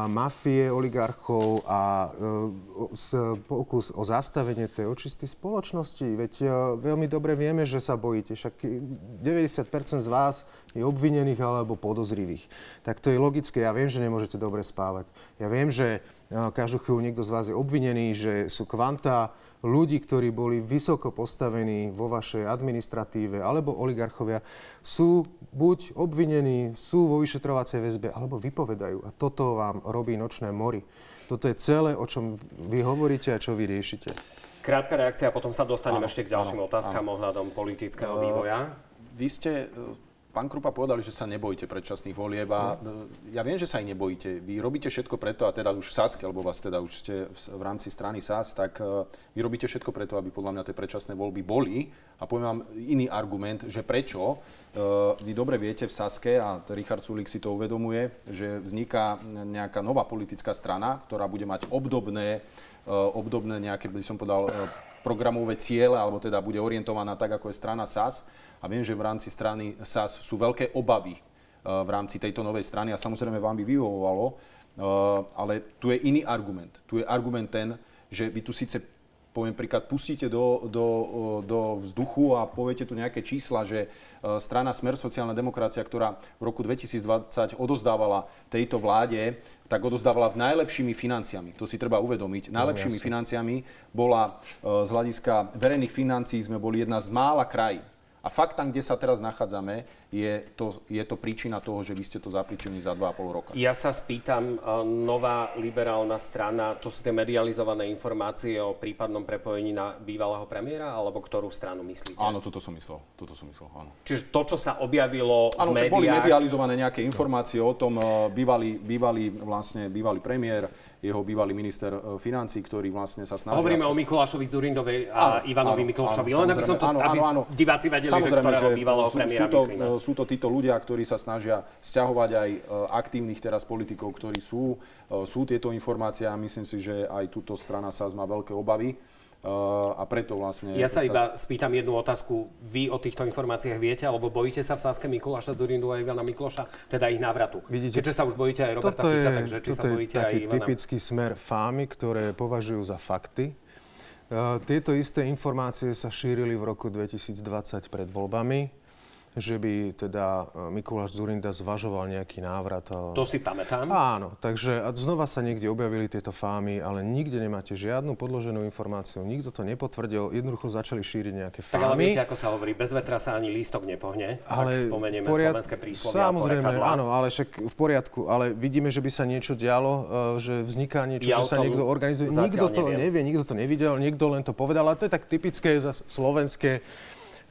[0.08, 6.06] mafie, oligarchov a e, pokus o zastavenie tej očistej spoločnosti.
[6.06, 8.38] Veď e, veľmi dobre vieme, že sa bojíte.
[8.38, 10.46] Však 90% z vás
[10.78, 12.46] je obvinených alebo podozrivých.
[12.86, 13.66] Tak to je logické.
[13.66, 15.10] Ja viem, že nemôžete dobre spávať.
[15.42, 20.30] Ja viem, že každú chvíľu niekto z vás je obvinený, že sú kvanta ľudí, ktorí
[20.30, 24.44] boli vysoko postavení vo vašej administratíve alebo oligarchovia,
[24.84, 25.24] sú
[25.56, 29.08] buď obvinení, sú vo vyšetrovacej väzbe, alebo vypovedajú.
[29.08, 30.84] A toto vám robí nočné mori.
[31.32, 32.36] Toto je celé, o čom
[32.68, 34.12] vy hovoríte a čo vy riešite.
[34.64, 37.20] Krátka reakcia a potom sa dostaneme ešte k ďalším áno, otázkam áno.
[37.20, 38.76] ohľadom politického vývoja.
[39.16, 39.52] Vy ste
[40.34, 42.74] Pán Krupa povedali, že sa nebojíte predčasných volieb a
[43.30, 44.42] ja viem, že sa ich nebojíte.
[44.42, 47.38] Vy robíte všetko preto, a teda už v Saske, alebo vás teda už ste v,
[47.38, 49.06] v rámci strany SAS, tak uh,
[49.38, 51.86] vy robíte všetko preto, aby podľa mňa tie predčasné voľby boli.
[52.18, 54.42] A poviem vám iný argument, že prečo.
[54.74, 59.86] Uh, vy dobre viete v Saske, a Richard Sulik si to uvedomuje, že vzniká nejaká
[59.86, 62.42] nová politická strana, ktorá bude mať obdobné,
[62.90, 64.50] uh, obdobné nejaké, by som povedal,
[65.04, 68.24] programové ciele, alebo teda bude orientovaná tak, ako je strana SAS.
[68.64, 71.22] A viem, že v rámci strany SAS sú veľké obavy eh,
[71.68, 74.82] v rámci tejto novej strany a samozrejme vám by vyhovovalo, eh,
[75.36, 76.72] ale tu je iný argument.
[76.88, 77.76] Tu je argument ten,
[78.08, 78.80] že vy tu síce
[79.34, 80.88] poviem príklad, pustíte do, do,
[81.42, 86.44] do vzduchu a poviete tu nejaké čísla, že e, strana Smer sociálna demokracia, ktorá v
[86.46, 91.58] roku 2020 odozdávala tejto vláde, tak odozdávala v najlepšími financiami.
[91.58, 92.54] To si treba uvedomiť.
[92.54, 93.56] No, najlepšími no, financiami
[93.90, 97.84] bola e, z hľadiska verejných financií sme boli jedna z mála krajín
[98.24, 102.06] a fakt tam, kde sa teraz nachádzame, je to, je to príčina toho, že vy
[102.06, 103.50] ste to zapričili za 2,5 roka.
[103.58, 109.74] Ja sa spýtam, e, nová liberálna strana, to sú tie medializované informácie o prípadnom prepojení
[109.74, 112.22] na bývalého premiéra, alebo ktorú stranu myslíte?
[112.22, 113.02] Áno, toto som myslel.
[113.18, 113.90] Toto som myslel, áno.
[114.06, 115.98] Čiže to, čo sa objavilo áno, v médiách...
[115.98, 120.70] boli medializované nejaké informácie o tom, e, bývalý, bývalý, vlastne, bývalý premiér,
[121.02, 123.58] jeho bývalý minister e, financí, ktorý vlastne sa snažil...
[123.66, 127.18] Hovoríme o Mikulášovi Zurindovej a áno, Ivanovi áno, Mikulášovi, len aby som to, áno, aby
[127.18, 130.03] áno, diváci vedeli, Samozrejme, že ktorého bývalého premiéra sú to, myslíme.
[130.04, 132.60] Sú to títo ľudia, ktorí sa snažia stiahovať aj e,
[132.92, 134.76] aktívnych teraz politikov, ktorí sú.
[134.76, 139.00] E, sú tieto informácie a myslím si, že aj túto strana sa má veľké obavy.
[139.44, 140.72] Uh, a preto vlastne...
[140.80, 142.48] Ja sa, sa iba spýtam jednu otázku.
[142.64, 146.64] Vy o týchto informáciách viete, alebo bojíte sa v Saske Mikuláša Zurindu a Ivana Mikloša,
[146.88, 147.60] teda ich návratu?
[147.68, 150.64] Vidíte, Keďže sa už bojíte aj Roberta Fica, takže či sa bojíte aj Ivana...
[150.64, 153.52] typický smer fámy, ktoré považujú za fakty
[154.66, 158.83] tieto isté informácie sa šírili v roku 2020 pred voľbami
[159.34, 162.90] že by teda e, Mikuláš Zurinda zvažoval nejaký návrat.
[162.94, 163.90] To si pamätám.
[163.90, 169.26] Áno, takže a znova sa niekde objavili tieto fámy, ale nikde nemáte žiadnu podloženú informáciu,
[169.26, 171.82] nikto to nepotvrdil, jednoducho začali šíriť nejaké fámy.
[171.82, 175.26] Tak ale viete, ako sa hovorí, bez vetra sa ani lístok nepohne, ale ak spomenieme
[175.26, 175.54] poriad...
[175.54, 179.94] slovenské príslovie Samozrejme, áno, ale však v poriadku, ale vidíme, že by sa niečo dialo,
[180.38, 182.30] e, že vzniká niečo, ja že sa niekto organizuje.
[182.30, 183.00] Nikto to neviem.
[183.10, 186.86] nevie, nikto to nevidel, niekto len to povedal, a to je tak typické za slovenské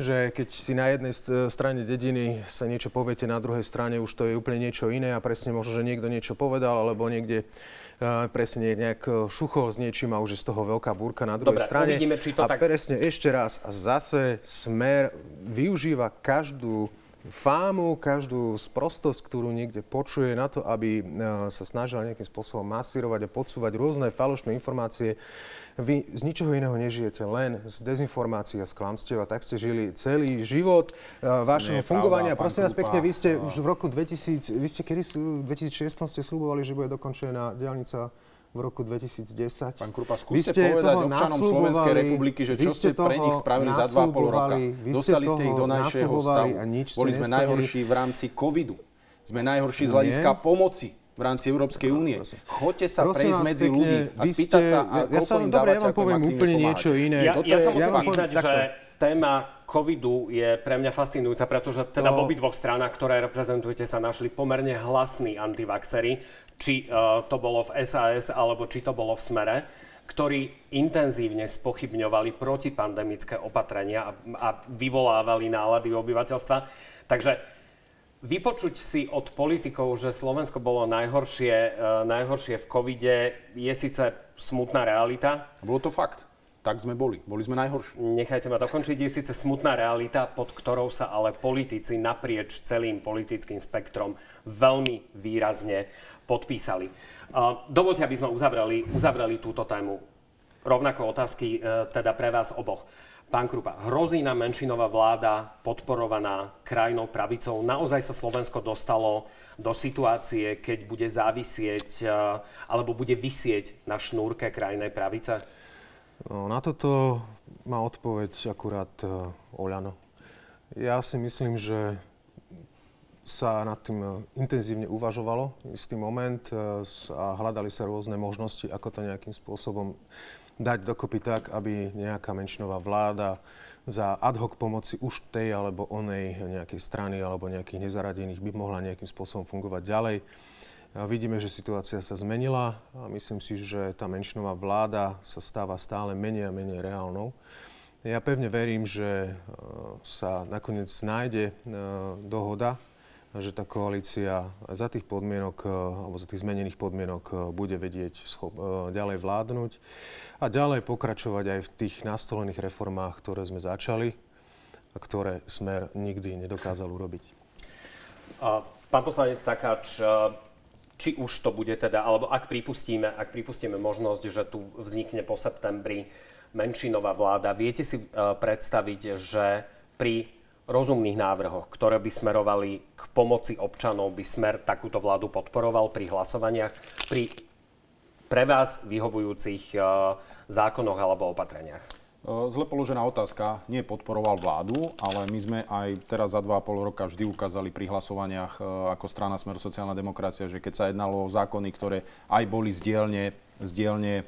[0.00, 1.12] že keď si na jednej
[1.48, 5.20] strane dediny sa niečo poviete, na druhej strane už to je úplne niečo iné a
[5.20, 10.16] presne možno, že niekto niečo povedal, alebo niekde uh, presne nejak e, šuchol s niečím
[10.16, 11.94] a už je z toho veľká búrka na druhej Dobre, strane.
[11.94, 12.58] Uvidíme, či to a tak...
[12.58, 15.14] presne ešte raz, zase Smer
[15.46, 16.90] využíva každú
[17.22, 21.02] fámu, každú sprostosť, ktorú niekde počuje na to, aby e,
[21.54, 25.14] sa snažila nejakým spôsobom masírovať a podsúvať rôzne falošné informácie.
[25.80, 29.96] Vy z ničoho iného nežijete, len z dezinformácií a z klamstiev a tak ste žili
[29.96, 32.32] celý život uh, vašeho Nie, fungovania.
[32.36, 36.04] Pravda, Prosím vás pekne, vy ste už v roku 2000, vy ste kedy, v 2006
[36.04, 38.12] ste slubovali, že bude dokončená diálnica
[38.52, 39.80] v roku 2010.
[39.80, 44.28] Pán Krupa, skúste povedať občanom Slovenskej republiky, že čo ste pre nich spravili za 2,5
[44.28, 44.56] roka.
[44.92, 46.52] Dostali ste ich do najšieho stavu.
[47.00, 48.76] Boli sme najhorší v rámci covidu.
[49.24, 52.16] Sme najhorší z hľadiska pomoci v rámci Európskej únie.
[52.48, 55.80] Choďte sa prejsť medzi pekne, ľudí a spýtať sa, a ja, ja sa, dobre, ja
[55.84, 57.28] vám poviem úplne niečo iné.
[57.28, 58.52] Ja, ja sa musím ja priznať, že
[58.96, 59.32] téma
[59.68, 62.16] covidu je pre mňa fascinujúca, pretože teda to...
[62.16, 66.20] v obidvoch stranách, ktoré reprezentujete, sa našli pomerne hlasní antivaxery,
[66.56, 69.56] či uh, to bolo v SAS alebo či to bolo v Smere,
[70.06, 76.56] ktorí intenzívne spochybňovali protipandemické opatrenia a, a vyvolávali nálady obyvateľstva.
[77.08, 77.51] Takže
[78.22, 83.16] vypočuť si od politikov, že Slovensko bolo najhoršie, uh, najhoršie v covide,
[83.58, 85.50] je síce smutná realita.
[85.60, 86.30] Bolo to fakt.
[86.62, 87.18] Tak sme boli.
[87.26, 87.98] Boli sme najhorší.
[87.98, 88.94] Nechajte ma dokončiť.
[88.94, 94.14] Je síce smutná realita, pod ktorou sa ale politici naprieč celým politickým spektrom
[94.46, 95.90] veľmi výrazne
[96.30, 96.86] podpísali.
[97.66, 99.98] Dovolte, aby sme uzavreli, uzavreli túto tému.
[100.62, 102.86] Rovnako otázky e, teda pre vás oboch.
[103.32, 107.64] Pán Krupa, hrozí nám menšinová vláda podporovaná krajnou pravicou.
[107.64, 109.24] Naozaj sa Slovensko dostalo
[109.56, 112.12] do situácie, keď bude závisieť e,
[112.68, 115.40] alebo bude vysieť na šnúrke krajnej pravice?
[116.28, 117.24] No, na toto
[117.64, 119.96] má odpoveď akurát uh, Oľano.
[120.76, 121.96] Ja si myslím, že
[123.24, 124.08] sa nad tým e,
[124.44, 126.52] intenzívne uvažovalo istý moment
[127.16, 129.96] a hľadali sa rôzne možnosti, ako to nejakým spôsobom
[130.60, 133.40] dať dokopy tak, aby nejaká menšinová vláda
[133.88, 138.84] za ad hoc pomoci už tej alebo onej nejakej strany alebo nejakých nezaradených by mohla
[138.84, 140.18] nejakým spôsobom fungovať ďalej.
[140.92, 145.80] A vidíme, že situácia sa zmenila a myslím si, že tá menšinová vláda sa stáva
[145.80, 147.32] stále menej a menej reálnou.
[148.04, 149.32] Ja pevne verím, že e,
[150.02, 151.54] sa nakoniec nájde
[152.26, 152.76] dohoda
[153.40, 158.28] že tá koalícia za tých podmienok, e, alebo za tých zmenených podmienok e, bude vedieť
[158.28, 159.72] schop, e, ďalej vládnuť
[160.44, 164.12] a ďalej pokračovať aj v tých nastolených reformách, ktoré sme začali
[164.92, 167.24] a ktoré Smer nikdy nedokázal urobiť.
[168.92, 170.04] Pán poslanec Takáč,
[171.00, 175.40] či už to bude teda, alebo ak pripustíme, ak pripustíme možnosť, že tu vznikne po
[175.40, 176.12] septembri
[176.52, 179.64] menšinová vláda, viete si predstaviť, že
[179.96, 180.28] pri
[180.70, 186.72] rozumných návrhoch, ktoré by smerovali k pomoci občanov, by smer takúto vládu podporoval pri hlasovaniach,
[187.10, 187.30] pri
[188.32, 190.16] pre vás vyhovujúcich uh,
[190.48, 191.84] zákonoch alebo opatreniach?
[191.84, 193.60] E, zle položená otázka.
[193.68, 198.56] Nie podporoval vládu, ale my sme aj teraz za 2,5 roka vždy ukázali pri hlasovaniach
[198.56, 198.64] e,
[198.96, 202.80] ako strana Smer sociálna demokracia, že keď sa jednalo o zákony, ktoré aj boli z
[203.60, 204.24] dielne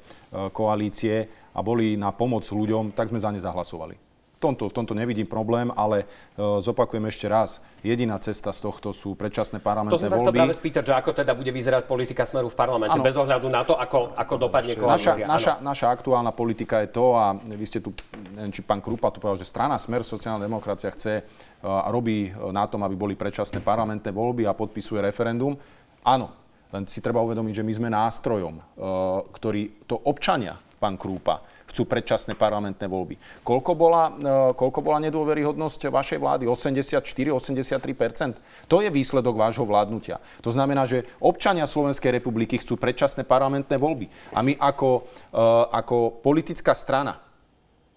[0.53, 4.14] koalície a boli na pomoc ľuďom, tak sme za ne zahlasovali
[4.45, 7.65] tomto, v tomto nevidím problém, ale uh, zopakujem ešte raz.
[7.81, 10.05] Jediná cesta z tohto sú predčasné parlamentné voľby.
[10.05, 13.01] To som sa chcel práve spýtať, že ako teda bude vyzerať politika Smeru v parlamente,
[13.01, 13.07] ano.
[13.09, 15.17] bez ohľadu na to, ako, ako dopadne koalícia.
[15.17, 17.97] Naša, naša, naša aktuálna politika je to, a vy ste tu,
[18.37, 22.29] neviem, či pán Krupa tu povedal, že strana Smer, sociálna demokracia chce uh, a robí
[22.29, 25.57] uh, na tom, aby boli predčasné parlamentné voľby a podpisuje referendum.
[26.05, 28.59] Áno, len si treba uvedomiť, že my sme nástrojom,
[29.31, 31.39] ktorý to občania, pán Krúpa,
[31.75, 33.19] chcú predčasné parlamentné voľby.
[33.43, 36.47] Koľko bola, e, koľko bola nedôveryhodnosť vašej vlády?
[36.47, 38.39] 84-83%?
[38.71, 40.23] To je výsledok vášho vládnutia.
[40.47, 44.07] To znamená, že občania Slovenskej republiky chcú predčasné parlamentné voľby.
[44.31, 45.03] A my ako,
[45.35, 45.43] e,
[45.75, 47.19] ako politická strana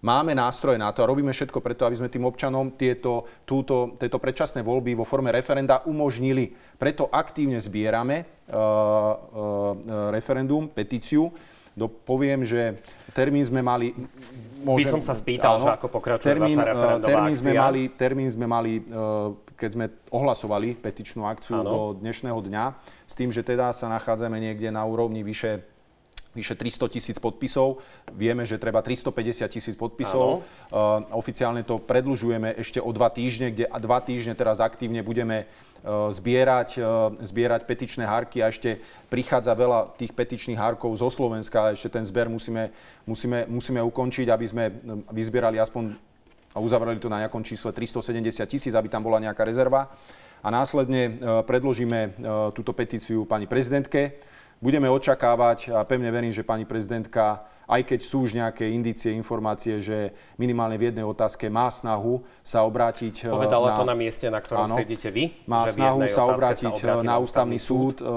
[0.02, 4.18] máme nástroje na to a robíme všetko preto, aby sme tým občanom tieto, túto, tieto
[4.18, 6.54] predčasné voľby vo forme referenda umožnili.
[6.78, 11.34] Preto aktívne zbierame uh, uh, referendum, petíciu
[11.78, 12.82] do, poviem, že
[13.14, 13.94] termín sme mali...
[14.58, 17.42] Môžem, By som sa spýtal, áno, že ako pokračuje termín, vaša referendová termín akcia.
[17.46, 18.72] Sme mali, termín sme mali,
[19.54, 21.70] keď sme ohlasovali petičnú akciu áno.
[21.70, 22.64] do dnešného dňa,
[23.06, 25.62] s tým, že teda sa nachádzame niekde na úrovni vyše
[26.38, 27.82] vyše 300 tisíc podpisov.
[28.14, 30.46] Vieme, že treba 350 tisíc podpisov.
[30.70, 35.50] Uh, oficiálne to predlžujeme ešte o dva týždne, kde dva týždne teraz aktívne budeme
[35.82, 38.78] uh, zbierať, uh, zbierať petičné hárky a ešte
[39.10, 41.74] prichádza veľa tých petičných hárkov zo Slovenska.
[41.74, 42.70] Ešte ten zber musíme,
[43.02, 44.64] musíme, musíme ukončiť, aby sme
[45.10, 45.98] vyzbierali aspoň
[46.56, 49.92] a uzavreli to na nejakom čísle 370 tisíc, aby tam bola nejaká rezerva.
[50.38, 52.18] A následne predložíme
[52.54, 54.16] túto petíciu pani prezidentke
[54.58, 59.78] budeme očakávať a pevne verím, že pani prezidentka, aj keď sú už nejaké indície, informácie,
[59.78, 63.28] že minimálne v jednej otázke má snahu sa obrátiť...
[63.28, 65.30] Eh, Povedala na, to na mieste, na ktorom áno, sedíte vy?
[65.46, 68.02] Má že snahu sa obrátiť sa eh, na ústavný súd.
[68.02, 68.06] súd.
[68.06, 68.10] Eh,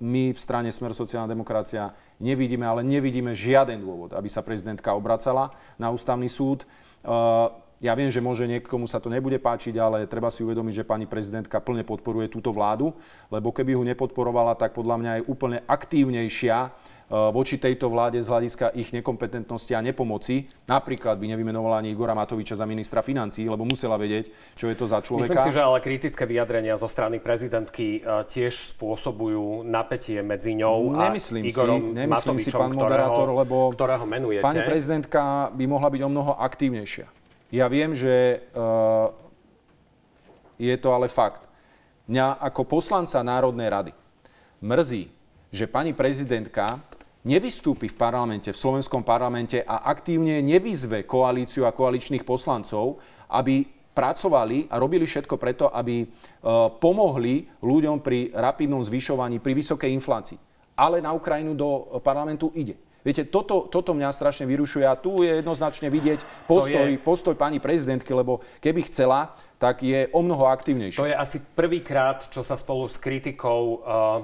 [0.00, 5.52] my v strane Smer sociálna demokracia nevidíme, ale nevidíme žiaden dôvod, aby sa prezidentka obracala
[5.76, 6.64] na ústavný súd.
[7.82, 11.10] Ja viem, že môže niekomu sa to nebude páčiť, ale treba si uvedomiť, že pani
[11.10, 12.94] prezidentka plne podporuje túto vládu,
[13.26, 16.70] lebo keby ho nepodporovala, tak podľa mňa je úplne aktívnejšia eh,
[17.10, 20.46] voči tejto vláde z hľadiska ich nekompetentnosti a nepomoci.
[20.70, 24.86] Napríklad by nevymenovala ani Igora Matoviča za ministra financí, lebo musela vedieť, čo je to
[24.86, 25.34] za človeka.
[25.34, 31.02] Myslím si, že ale kritické vyjadrenia zo strany prezidentky eh, tiež spôsobujú napätie medzi ňou
[31.02, 34.46] nemyslím a Igorom si, nemyslím Matovičom, si, pán moderátor, ktorého, lebo ktorého menujete.
[34.46, 37.21] Pani prezidentka by mohla byť o mnoho aktívnejšia.
[37.52, 39.12] Ja viem, že uh,
[40.56, 41.44] je to ale fakt.
[42.08, 43.92] Mňa ako poslanca Národnej rady
[44.64, 45.12] mrzí,
[45.52, 46.80] že pani prezidentka
[47.28, 54.72] nevystúpi v parlamente, v slovenskom parlamente a aktívne nevyzve koalíciu a koaličných poslancov, aby pracovali
[54.72, 60.40] a robili všetko preto, aby uh, pomohli ľuďom pri rapidnom zvyšovaní, pri vysokej inflácii.
[60.72, 62.80] Ale na Ukrajinu do parlamentu ide.
[63.02, 67.02] Viete, toto, toto mňa strašne vyrušuje a tu je jednoznačne vidieť postoj, je...
[67.02, 71.02] postoj pani prezidentky, lebo keby chcela, tak je o mnoho aktívnejšia.
[71.02, 74.22] To je asi prvýkrát, čo sa spolu s kritikou uh,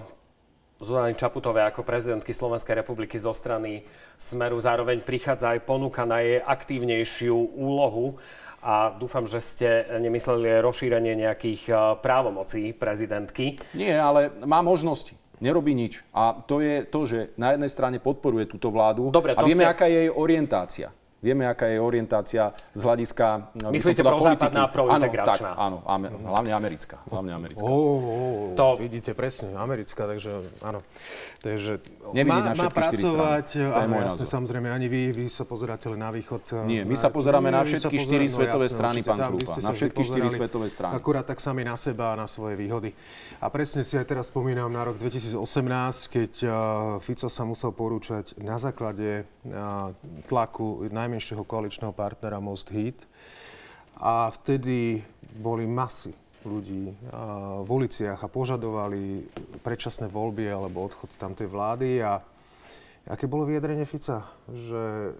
[0.79, 3.83] Zuzany Čaputovej ako prezidentky Slovenskej republiky zo strany
[4.15, 8.15] Smeru zároveň prichádza aj ponuka na jej aktívnejšiu úlohu
[8.63, 13.59] a dúfam, že ste nemysleli rozšírenie nejakých uh, právomocí prezidentky.
[13.75, 16.03] Nie, ale má možnosti nerobí nič.
[16.15, 19.73] A to je to, že na jednej strane podporuje túto vládu Dobre, a vieme, ste...
[19.73, 20.89] aká je jej orientácia.
[21.19, 23.51] Vieme, aká je orientácia z hľadiska...
[23.59, 25.51] No, Myslíte prozápadná, prointegračná?
[25.59, 27.03] Áno, tak, áno, hlavne americká.
[27.11, 27.67] Hlavne americká.
[27.67, 28.79] Oh, oh, to...
[28.79, 30.31] Vidíte, presne, americká, takže
[30.63, 30.87] áno.
[31.39, 31.79] Takže
[32.27, 34.35] má, má pracovať, áno, jasne, názor.
[34.43, 36.67] samozrejme, ani vy, vy sa pozeráte len na východ.
[36.67, 39.55] Nie, my sa pozeráme na všetky štyri svetové strany, pán Krupa.
[39.63, 40.99] Na všetky štyri svetové strany.
[40.99, 42.91] Akurát tak sami na seba a na svoje výhody.
[43.39, 45.39] A presne si aj teraz spomínam na rok 2018,
[46.11, 46.33] keď
[46.99, 49.23] Fico sa musel porúčať na základe
[50.27, 52.99] tlaku najmenšieho koaličného partnera Most Heat.
[54.03, 55.07] A vtedy
[55.39, 56.97] boli masy ľudí
[57.63, 59.29] v uliciach a požadovali
[59.61, 62.01] predčasné voľby alebo odchod tamtej vlády.
[62.01, 62.25] A
[63.05, 64.25] aké bolo vyjadrenie Fica?
[64.49, 65.13] Že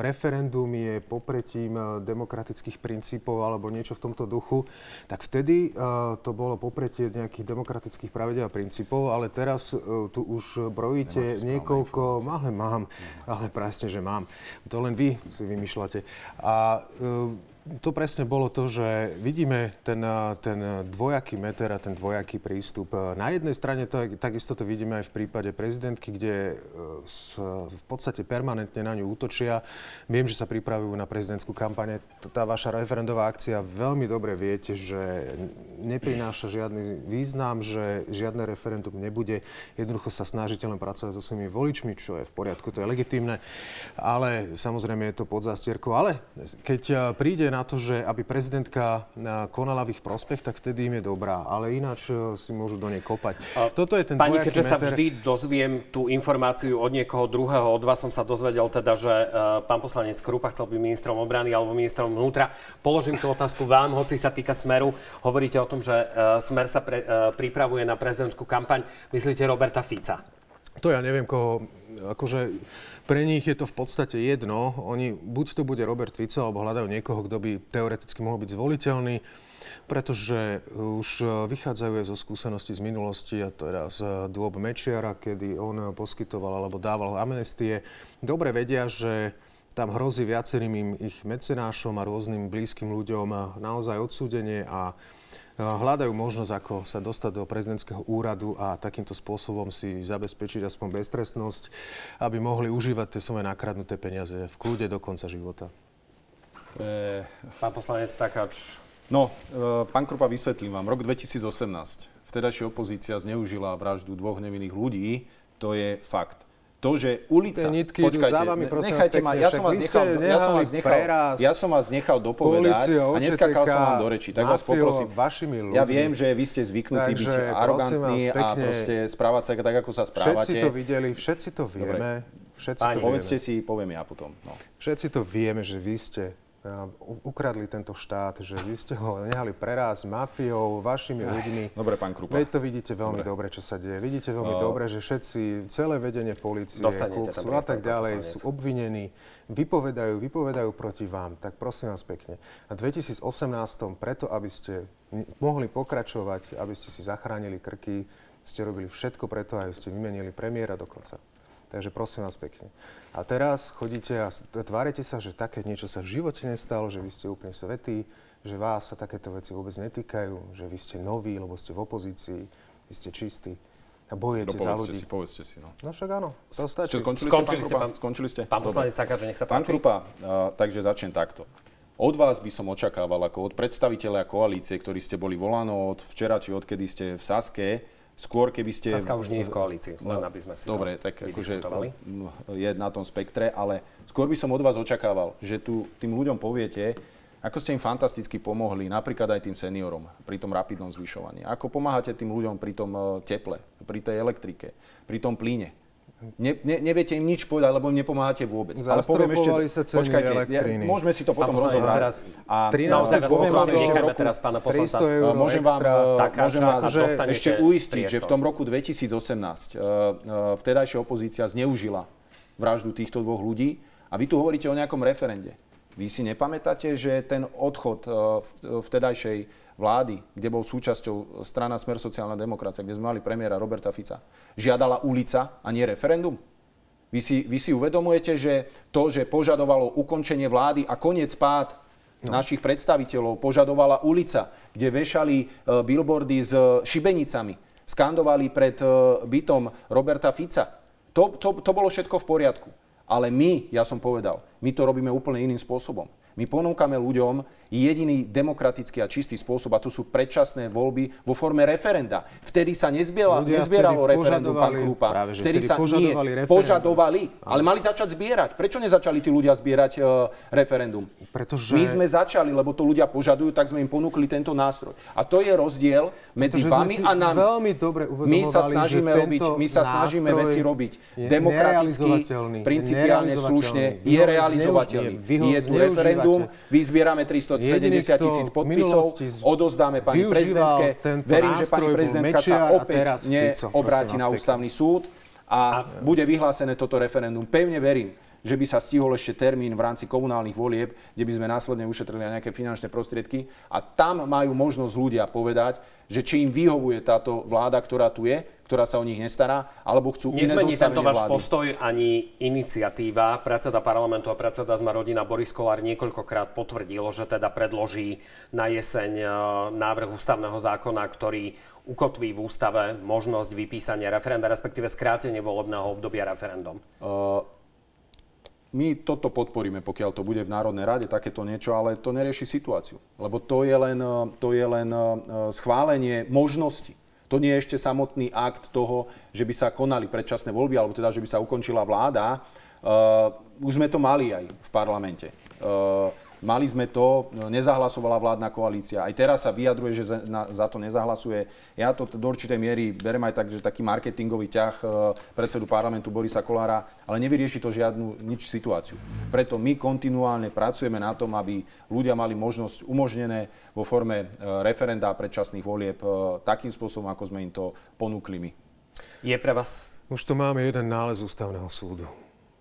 [0.00, 4.64] referendum je popretím eh, demokratických princípov alebo niečo v tomto duchu,
[5.08, 9.74] tak vtedy uh, to bolo popretie nejakých demokratických pravidel a princípov, ale teraz
[10.12, 12.24] tu už brojíte niekoľko...
[12.26, 12.88] Ale mám,
[13.28, 14.24] ale presne, že mám.
[14.68, 16.04] To len vy si vymýšľate.
[16.40, 16.84] A
[17.62, 20.02] to presne bolo to, že vidíme ten,
[20.42, 22.90] ten dvojaký meter a ten dvojaký prístup.
[23.14, 26.58] Na jednej strane to, takisto to vidíme aj v prípade prezidentky, kde
[27.06, 27.38] s,
[27.70, 29.62] v podstate permanentne na ňu útočia.
[30.10, 32.02] Viem, že sa pripravujú na prezidentskú kampane.
[32.34, 35.30] Tá vaša referendová akcia veľmi dobre viete, že
[35.78, 39.46] neprináša žiadny význam, že žiadne referendum nebude.
[39.78, 43.38] Jednoducho sa snažíte len pracovať so svojimi voličmi, čo je v poriadku, to je legitimné.
[43.94, 45.94] Ale samozrejme je to pod zástierkou.
[45.94, 46.18] Ale
[46.66, 50.96] keď príde na to, že aby prezidentka eh, konala v ich prospech, tak vtedy im
[50.96, 51.44] je dobrá.
[51.44, 53.36] Ale ináč eh, si môžu do nej kopať.
[53.60, 54.72] A Toto je ten Pani, keďže meter...
[54.72, 59.12] sa vždy dozviem tú informáciu od niekoho druhého, od vás som sa dozvedel teda, že
[59.12, 62.54] uh, pán poslanec Krupa chcel byť ministrom obrany alebo ministrom vnútra.
[62.80, 64.94] Položím tú otázku vám, hoci sa týka Smeru.
[65.20, 68.86] Hovoríte o tom, že uh, Smer sa pre, uh, pripravuje na prezidentskú kampaň.
[69.10, 70.22] Myslíte Roberta Fica?
[70.80, 71.68] To ja neviem, koho...
[72.00, 72.54] Akože
[73.04, 74.72] pre nich je to v podstate jedno.
[74.80, 79.16] Oni, buď to bude Robert Fico, alebo hľadajú niekoho, kto by teoreticky mohol byť zvoliteľný,
[79.86, 81.08] pretože už
[81.50, 86.80] vychádzajú aj zo skúseností z minulosti, a teda z dôb Mečiara, kedy on poskytoval alebo
[86.80, 87.84] dával amnestie.
[88.22, 89.36] Dobre vedia, že
[89.72, 94.92] tam hrozí viacerým ich mecenášom a rôznym blízkym ľuďom naozaj odsúdenie a
[95.62, 101.72] hľadajú možnosť, ako sa dostať do prezidentského úradu a takýmto spôsobom si zabezpečiť aspoň beztrestnosť,
[102.20, 105.66] aby mohli užívať tie svoje nakradnuté peniaze v kľude do konca života.
[106.80, 107.22] E...
[107.60, 108.78] Pán poslanec Takáč.
[109.12, 110.88] No, e, pán Krupa, vysvetlím vám.
[110.88, 112.08] Rok 2018.
[112.32, 115.28] Vtedajšia opozícia zneužila vraždu dvoch nevinných ľudí.
[115.60, 116.48] To je fakt
[116.82, 117.62] to, že ulica...
[117.62, 120.70] Tie nitky počkajte, za vami, prosím nechajte ma, ja som, vás nechal, ja, som vás
[120.74, 124.30] nechal, preraz, ja som vás nechal dopovedať policia, a neskakal som vám do reči.
[124.34, 125.06] Tak vás poprosím.
[125.14, 125.78] Vašimi ľuďmi.
[125.78, 129.90] Ja viem, že vy ste zvyknutí Takže, byť arogantní a proste správať sa tak, ako
[129.94, 130.42] sa správate.
[130.42, 132.26] Všetci to videli, všetci to vieme.
[132.58, 133.46] Všetci Páni, to povedzte vieme.
[133.46, 134.30] si, poviem ja potom.
[134.42, 134.52] No.
[134.82, 136.34] Všetci to vieme, že vy ste
[137.26, 141.64] ukradli tento štát, že vy ste ho nehali preraz mafiou, vašimi ľuďmi.
[141.74, 142.38] Dobre, pán Krupa.
[142.38, 143.50] Veď to vidíte veľmi dobre.
[143.50, 143.98] dobre, čo sa deje.
[143.98, 149.10] Vidíte veľmi uh, dobre, že všetci, celé vedenie policie, KUKSu a tak ďalej sú obvinení,
[149.50, 151.34] vypovedajú, vypovedajú proti vám.
[151.42, 152.38] Tak prosím vás pekne.
[152.70, 153.18] A 2018
[153.98, 154.86] preto, aby ste
[155.42, 158.06] mohli pokračovať, aby ste si zachránili krky,
[158.46, 161.18] ste robili všetko preto, aby ste vymenili premiéra dokonca.
[161.72, 162.68] Takže prosím vás pekne.
[163.16, 164.28] A teraz chodíte a
[164.60, 168.04] tvárite sa, že také niečo sa v živote nestalo, že vy ste úplne svetí,
[168.44, 172.44] že vás sa takéto veci vôbec netýkajú, že vy ste noví, lebo ste v opozícii,
[172.86, 173.56] vy ste čistí
[174.12, 174.98] a bojujete no, za ľudí.
[175.00, 175.56] si, povedzte si.
[175.64, 175.72] No.
[175.80, 176.92] no však áno, to stačí.
[176.92, 178.42] Čo, skončili, skončili ste, pán, ste, skončili ste?
[178.44, 179.56] Pán poslanec že nech sa páči.
[179.56, 181.48] Pán Krupa, uh, takže začnem takto.
[181.96, 186.36] Od vás by som očakával, ako od predstaviteľa koalície, ktorí ste boli volaní od včera,
[186.36, 187.68] či odkedy ste v Saske,
[188.12, 188.92] Skôr, keby ste...
[188.92, 191.64] Saska už nie je v koalícii, len aby sme si Dobre, tak akože
[192.52, 196.36] je na tom spektre, ale skôr by som od vás očakával, že tu tým ľuďom
[196.36, 196.94] poviete,
[197.42, 201.42] ako ste im fantasticky pomohli, napríklad aj tým seniorom pri tom rapidnom zvyšovaní.
[201.42, 204.70] Ako pomáhate tým ľuďom pri tom eh, teple, pri tej elektrike,
[205.10, 205.81] pri tom plíne.
[206.38, 208.78] Ne, ne, neviete im nič povedať, lebo im nepomáhate vôbec.
[208.78, 212.22] Ale poviem ešte, sa ceny počkajte, ja, môžeme si to potom rozobrať.
[212.46, 215.02] A 13 poviem vám ešte roku, teraz pána poslanca.
[215.02, 215.80] Eur môžem vám,
[216.22, 222.06] môžem vám že ešte uistiť, že v tom roku 2018 uh, uh, vtedajšia opozícia zneužila
[222.54, 225.58] vraždu týchto dvoch ľudí a vy tu hovoríte o nejakom referende.
[225.92, 228.40] Vy si nepamätáte, že ten odchod uh,
[228.80, 229.38] vtedajšej
[229.76, 234.20] vlády, kde bol súčasťou strana Smer sociálna demokracia, kde sme mali premiéra Roberta Fica,
[234.56, 236.36] žiadala ulica a nie referendum?
[237.12, 238.54] Vy si, vy si uvedomujete, že
[238.88, 241.76] to, že požadovalo ukončenie vlády a koniec pád
[242.24, 242.40] no.
[242.40, 247.52] našich predstaviteľov, požadovala ulica, kde vešali uh, billboardy s uh, šibenicami,
[247.84, 248.80] skandovali pred
[249.28, 250.64] bytom Roberta Fica.
[251.12, 252.70] To, to, to bolo všetko v poriadku.
[253.12, 256.08] Ale my, ja som povedal, my to robíme úplne iným spôsobom.
[256.32, 261.64] My ponúkame ľuďom jediný demokratický a čistý spôsob a to sú predčasné voľby vo forme
[261.64, 262.28] referenda.
[262.44, 265.08] Vtedy sa nezbiela, nezbieralo referendum, pán Krupa.
[265.08, 266.52] Práve, vtedy, vtedy sa požadovali nie, referendum.
[266.52, 268.50] požadovali, ale mali začať zbierať.
[268.60, 271.08] Prečo nezačali tí ľudia zbierať uh, referendum?
[271.32, 271.72] Pretože...
[271.72, 274.92] My sme začali, lebo to ľudia požadujú, tak sme im ponúkli tento nástroj.
[275.16, 277.36] A to je rozdiel medzi Pretože vami a nami.
[277.40, 282.28] Veľmi dobre my sa snažíme robiť, my sa snažíme veci robiť demokraticky,
[282.60, 285.16] principiálne slušne, je realizovateľný.
[285.22, 287.24] Je tu referendum, vyzbierame
[287.62, 289.14] 370 tisíc podpisov,
[289.46, 290.98] odozdáme pani prezidentke.
[291.22, 295.06] Verím, že pani prezidentka sa opäť neobráti na ústavný súd
[295.46, 297.46] a bude vyhlásené toto referendum.
[297.46, 301.46] Pevne verím, že by sa stihol ešte termín v rámci komunálnych volieb, kde by sme
[301.46, 303.46] následne ušetrili nejaké finančné prostriedky.
[303.70, 305.78] A tam majú možnosť ľudia povedať,
[306.10, 310.12] že či im vyhovuje táto vláda, ktorá tu je, ktorá sa o nich nestará, alebo
[310.12, 311.30] chcú Nezmení tento váš vlády.
[311.32, 313.40] postoj ani iniciatíva.
[313.40, 318.20] Predseda parlamentu a predseda zma rodina Boris Kolár niekoľkokrát potvrdil, že teda predloží
[318.52, 319.26] na jeseň e,
[319.76, 321.52] návrh ústavného zákona, ktorý
[321.84, 326.78] ukotví v ústave možnosť vypísania referenda, respektíve skrátenie volebného obdobia referendum.
[327.02, 327.42] Uh,
[328.72, 332.96] my toto podporíme, pokiaľ to bude v Národnej rade, takéto niečo, ale to nerieši situáciu.
[333.20, 334.00] Lebo to je len,
[334.40, 335.00] to je len e,
[335.52, 336.96] schválenie možnosti.
[337.32, 341.08] To nie je ešte samotný akt toho, že by sa konali predčasné voľby, alebo teda,
[341.08, 342.44] že by sa ukončila vláda.
[342.84, 343.32] Uh,
[343.64, 345.32] už sme to mali aj v parlamente.
[345.56, 346.12] Uh,
[346.42, 349.06] Mali sme to, nezahlasovala vládna koalícia.
[349.06, 351.46] Aj teraz sa vyjadruje, že za, to nezahlasuje.
[351.78, 354.84] Ja to do určitej miery berem aj tak, že taký marketingový ťah e,
[355.38, 358.98] predsedu parlamentu Borisa Kolára, ale nevyrieši to žiadnu nič situáciu.
[359.30, 364.26] Preto my kontinuálne pracujeme na tom, aby ľudia mali možnosť umožnené vo forme e,
[364.66, 368.50] referenda a predčasných volieb e, takým spôsobom, ako sme im to ponúkli my.
[369.22, 369.94] Je pre vás...
[370.10, 372.10] Už tu máme jeden nález ústavného súdu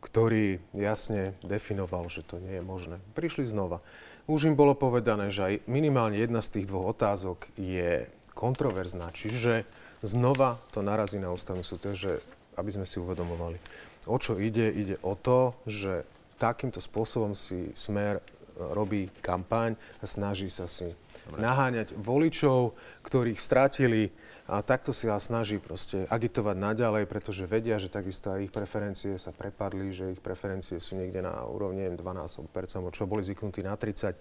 [0.02, 2.98] ktorý jasne definoval, že to nie je možné.
[3.14, 3.86] Prišli znova.
[4.26, 9.64] Už im bolo povedané, že aj minimálne jedna z tých dvoch otázok je kontroverzná, čiže
[10.02, 11.86] znova to narazí na ústavný súd.
[11.86, 12.22] Takže,
[12.58, 13.58] aby sme si uvedomovali,
[14.10, 16.06] o čo ide, ide o to, že
[16.42, 18.22] takýmto spôsobom si smer e,
[18.74, 20.90] robí kampaň a snaží sa si
[21.38, 22.74] naháňať voličov,
[23.06, 24.10] ktorých stratili
[24.52, 29.16] a takto si vás snaží proste agitovať naďalej, pretože vedia, že takisto aj ich preferencie
[29.16, 32.52] sa prepadli, že ich preferencie sú niekde na úrovni 12%,
[32.92, 34.20] čo boli zvyknutí na 30%.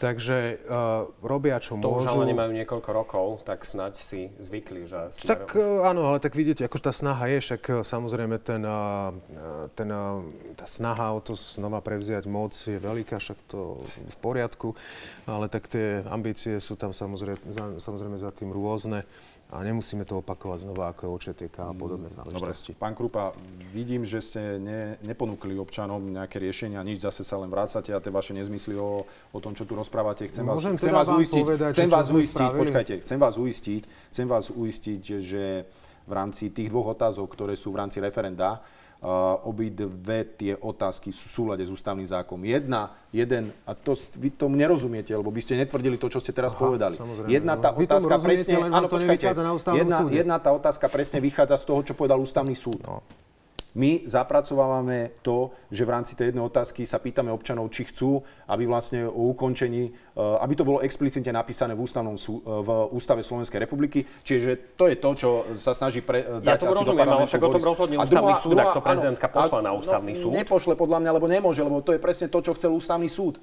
[0.00, 2.08] Takže uh, robia, čo to môžu.
[2.08, 5.12] To už ale nemajú niekoľko rokov, tak snať si zvykli, že...
[5.28, 9.12] Tak uh, áno, ale tak vidíte, ako tá snaha je, však uh, samozrejme ten, uh,
[9.76, 10.24] ten, uh,
[10.56, 14.72] tá snaha o to znova prevziať moc je veľká, však to v poriadku,
[15.28, 17.44] ale tak tie ambície sú tam samozrejme,
[17.76, 19.04] samozrejme za tým rôzne
[19.48, 22.76] a nemusíme to opakovať znova ako je OČTK a podobné záležitosti.
[22.76, 22.82] Dobre.
[22.84, 23.32] Pán Krupa,
[23.72, 28.12] vidím, že ste ne, neponúkli občanom nejaké riešenia, nič zase sa len vrácate a tie
[28.12, 30.28] vaše nezmysly o, o tom, čo tu rozprávate.
[30.28, 33.82] Chcem vás, chcem teda vás uistiť, povedať, chcem vás uistiť, počkajte, chcem vás uistiť,
[34.12, 35.44] chcem vás uistiť, že
[36.08, 38.60] v rámci tých dvoch otázok, ktoré sú v rámci referenda,
[39.46, 42.42] obidve tie otázky sú v súlade s ústavným zákonom.
[42.42, 46.58] Jedna, jeden, a to, vy tomu nerozumiete, lebo by ste netvrdili to, čo ste teraz
[46.58, 46.94] Aha, povedali.
[47.30, 47.78] Jedna tá no.
[47.78, 49.24] otázka presne, áno, počkajte,
[49.78, 52.82] jedna, jedna tá otázka presne vychádza z toho, čo povedal ústavný súd.
[52.82, 53.06] No.
[53.78, 58.18] My zapracovávame to, že v rámci tej jednej otázky sa pýtame občanov, či chcú,
[58.50, 63.22] aby vlastne o ukončení, eh, aby to bolo explicitne napísané v, ústavnom, eh, v Ústave
[63.22, 64.02] Slovenskej republiky.
[64.26, 67.38] Čiže to je to, čo sa snaží pre, eh, dať ja to rozumiem, ale však
[67.38, 70.30] o tom rozhodne ústavný druhá, súd, druhá, ak to prezidentka pošla na ústavný no, súd.
[70.34, 73.38] Nepošle podľa mňa, lebo nemôže, lebo to je presne to, čo chcel ústavný súd.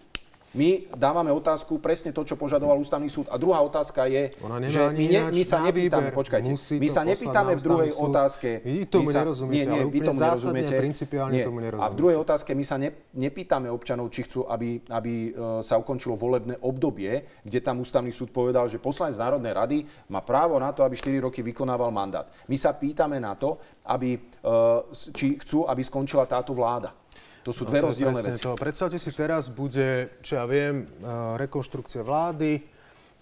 [0.56, 3.28] My dávame otázku presne to, čo požadoval ústavný súd.
[3.28, 4.32] A druhá otázka je,
[4.72, 6.47] že my, ne, my sa nepýtame, počkajte,
[6.80, 8.16] my sa nepýtame v druhej súd.
[8.16, 8.64] otázke.
[8.64, 10.76] Vy tomu sa, nerozumiete, nie, nie, vy tomu nerozumiete.
[10.80, 11.43] principiálne nie.
[11.43, 11.91] tomu nerozumiete.
[11.91, 12.89] A v druhej otázke my sa ne,
[13.20, 18.32] nepýtame občanov, či chcú, aby, aby uh, sa ukončilo volebné obdobie, kde tam ústavný súd
[18.32, 19.78] povedal, že poslanec Národnej rady
[20.08, 22.32] má právo na to, aby 4 roky vykonával mandát.
[22.47, 23.60] My sa pýtame na to,
[23.91, 24.16] aby,
[24.47, 26.95] uh, či chcú, aby skončila táto vláda.
[27.46, 28.41] To sú dve no, rozdielne veci.
[28.41, 28.58] To.
[28.58, 32.75] Predstavte si, teraz bude, čo ja viem, eh, rekonštrukcia vlády,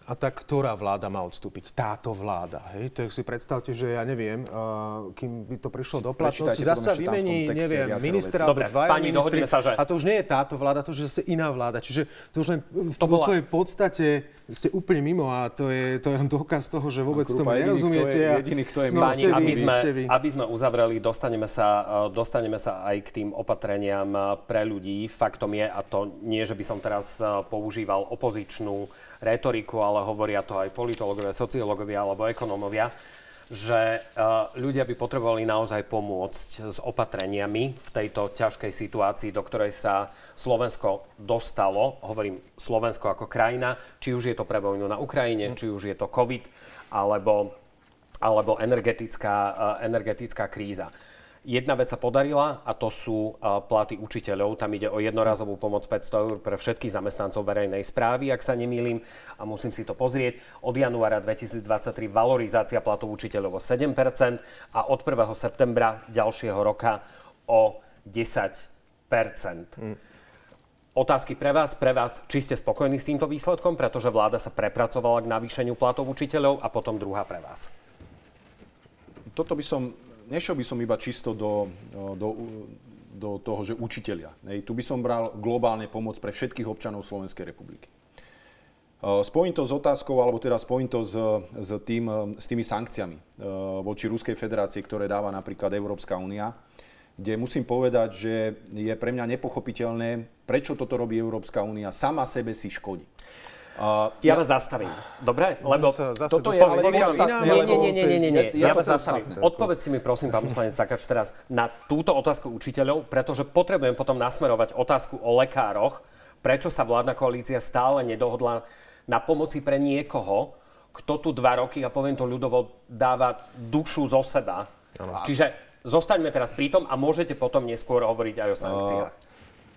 [0.04, 1.72] a tak ktorá vláda má odstúpiť?
[1.72, 2.60] Táto vláda.
[2.76, 2.91] Hej?
[2.91, 7.47] Tak si predstavte, že ja neviem, uh, kým by to prišlo do platnosti, zase vymení,
[7.47, 9.39] neviem, ministra alebo dvaja pani, ministri.
[9.47, 9.80] Sa, že...
[9.80, 11.80] A to už nie je táto vláda, to už je zase iná vláda.
[11.80, 13.24] Čiže to už len v to bola...
[13.24, 14.08] svojej podstate
[14.51, 18.43] ste úplne mimo a to je, to je len dôkaz toho, že vôbec tomu nerozumiete.
[18.43, 21.68] Jediný, kto je, no, Pani, aby, sme, aby sme uzavreli, dostaneme sa,
[22.08, 25.08] e, dostaneme sa aj k tým opatreniam e, pre ľudí.
[25.08, 28.91] Faktom je, a to nie, že by som teraz používal opozičnú
[29.24, 32.91] retoriku, ale hovoria to aj politológovia, sociológovia alebo ekonómovia,
[33.47, 39.76] že uh, ľudia by potrebovali naozaj pomôcť s opatreniami v tejto ťažkej situácii, do ktorej
[39.76, 41.99] sa Slovensko dostalo.
[42.07, 45.95] Hovorím Slovensko ako krajina, či už je to pre vojnu na Ukrajine, či už je
[45.95, 46.43] to COVID,
[46.95, 47.53] alebo,
[48.24, 50.88] alebo energetická, uh, energetická kríza.
[51.43, 53.35] Jedna vec sa podarila a to sú
[53.67, 54.55] platy učiteľov.
[54.55, 59.03] Tam ide o jednorazovú pomoc 500 eur pre všetkých zamestnancov verejnej správy, ak sa nemýlim.
[59.35, 60.39] A musím si to pozrieť.
[60.63, 61.67] Od januára 2023
[62.07, 63.91] valorizácia platov učiteľov o 7%
[64.71, 65.35] a od 1.
[65.35, 67.03] septembra ďalšieho roka
[67.51, 68.63] o 10%.
[69.83, 69.99] Mm.
[70.95, 75.25] Otázky pre vás, pre vás, či ste spokojní s týmto výsledkom, pretože vláda sa prepracovala
[75.25, 77.67] k navýšeniu platov učiteľov a potom druhá pre vás.
[79.33, 79.97] Toto by som
[80.28, 82.30] nešiel by som iba čisto do, do,
[83.13, 84.32] do toho, že učiteľia.
[84.49, 87.88] Hej, tu by som bral globálne pomoc pre všetkých občanov Slovenskej republiky.
[89.03, 91.11] Spojím to s otázkou, alebo teda spojím to s,
[91.59, 92.07] s, tým,
[92.39, 93.43] s tými sankciami
[93.84, 96.55] voči Ruskej federácie, ktoré dáva napríklad Európska únia,
[97.19, 98.34] kde musím povedať, že
[98.71, 101.91] je pre mňa nepochopiteľné, prečo toto robí Európska únia.
[101.91, 103.03] Sama sebe si škodí.
[103.74, 104.91] Uh, ja, ja vás zastavím.
[105.17, 105.57] Dobre?
[105.65, 107.41] Lebo zase toto je ale podstatné.
[107.41, 108.45] Nie, nie, nie, nie, nie, nie.
[108.53, 109.26] Ja, ja vás zastavím.
[109.41, 114.78] Odpovedzte mi prosím, pán poslanec Zakač, teraz na túto otázku učiteľov, pretože potrebujem potom nasmerovať
[114.78, 116.05] otázku o lekároch,
[116.45, 118.61] prečo sa vládna koalícia stále nedohodla
[119.09, 120.53] na pomoci pre niekoho,
[120.93, 124.69] kto tu dva roky, a poviem to ľudovo, dáva dušu zo seba.
[125.01, 125.26] Ano.
[125.26, 125.49] Čiže
[125.82, 129.13] zostaňme teraz pri tom a môžete potom neskôr hovoriť aj o sankciách.
[129.17, 129.32] Uh,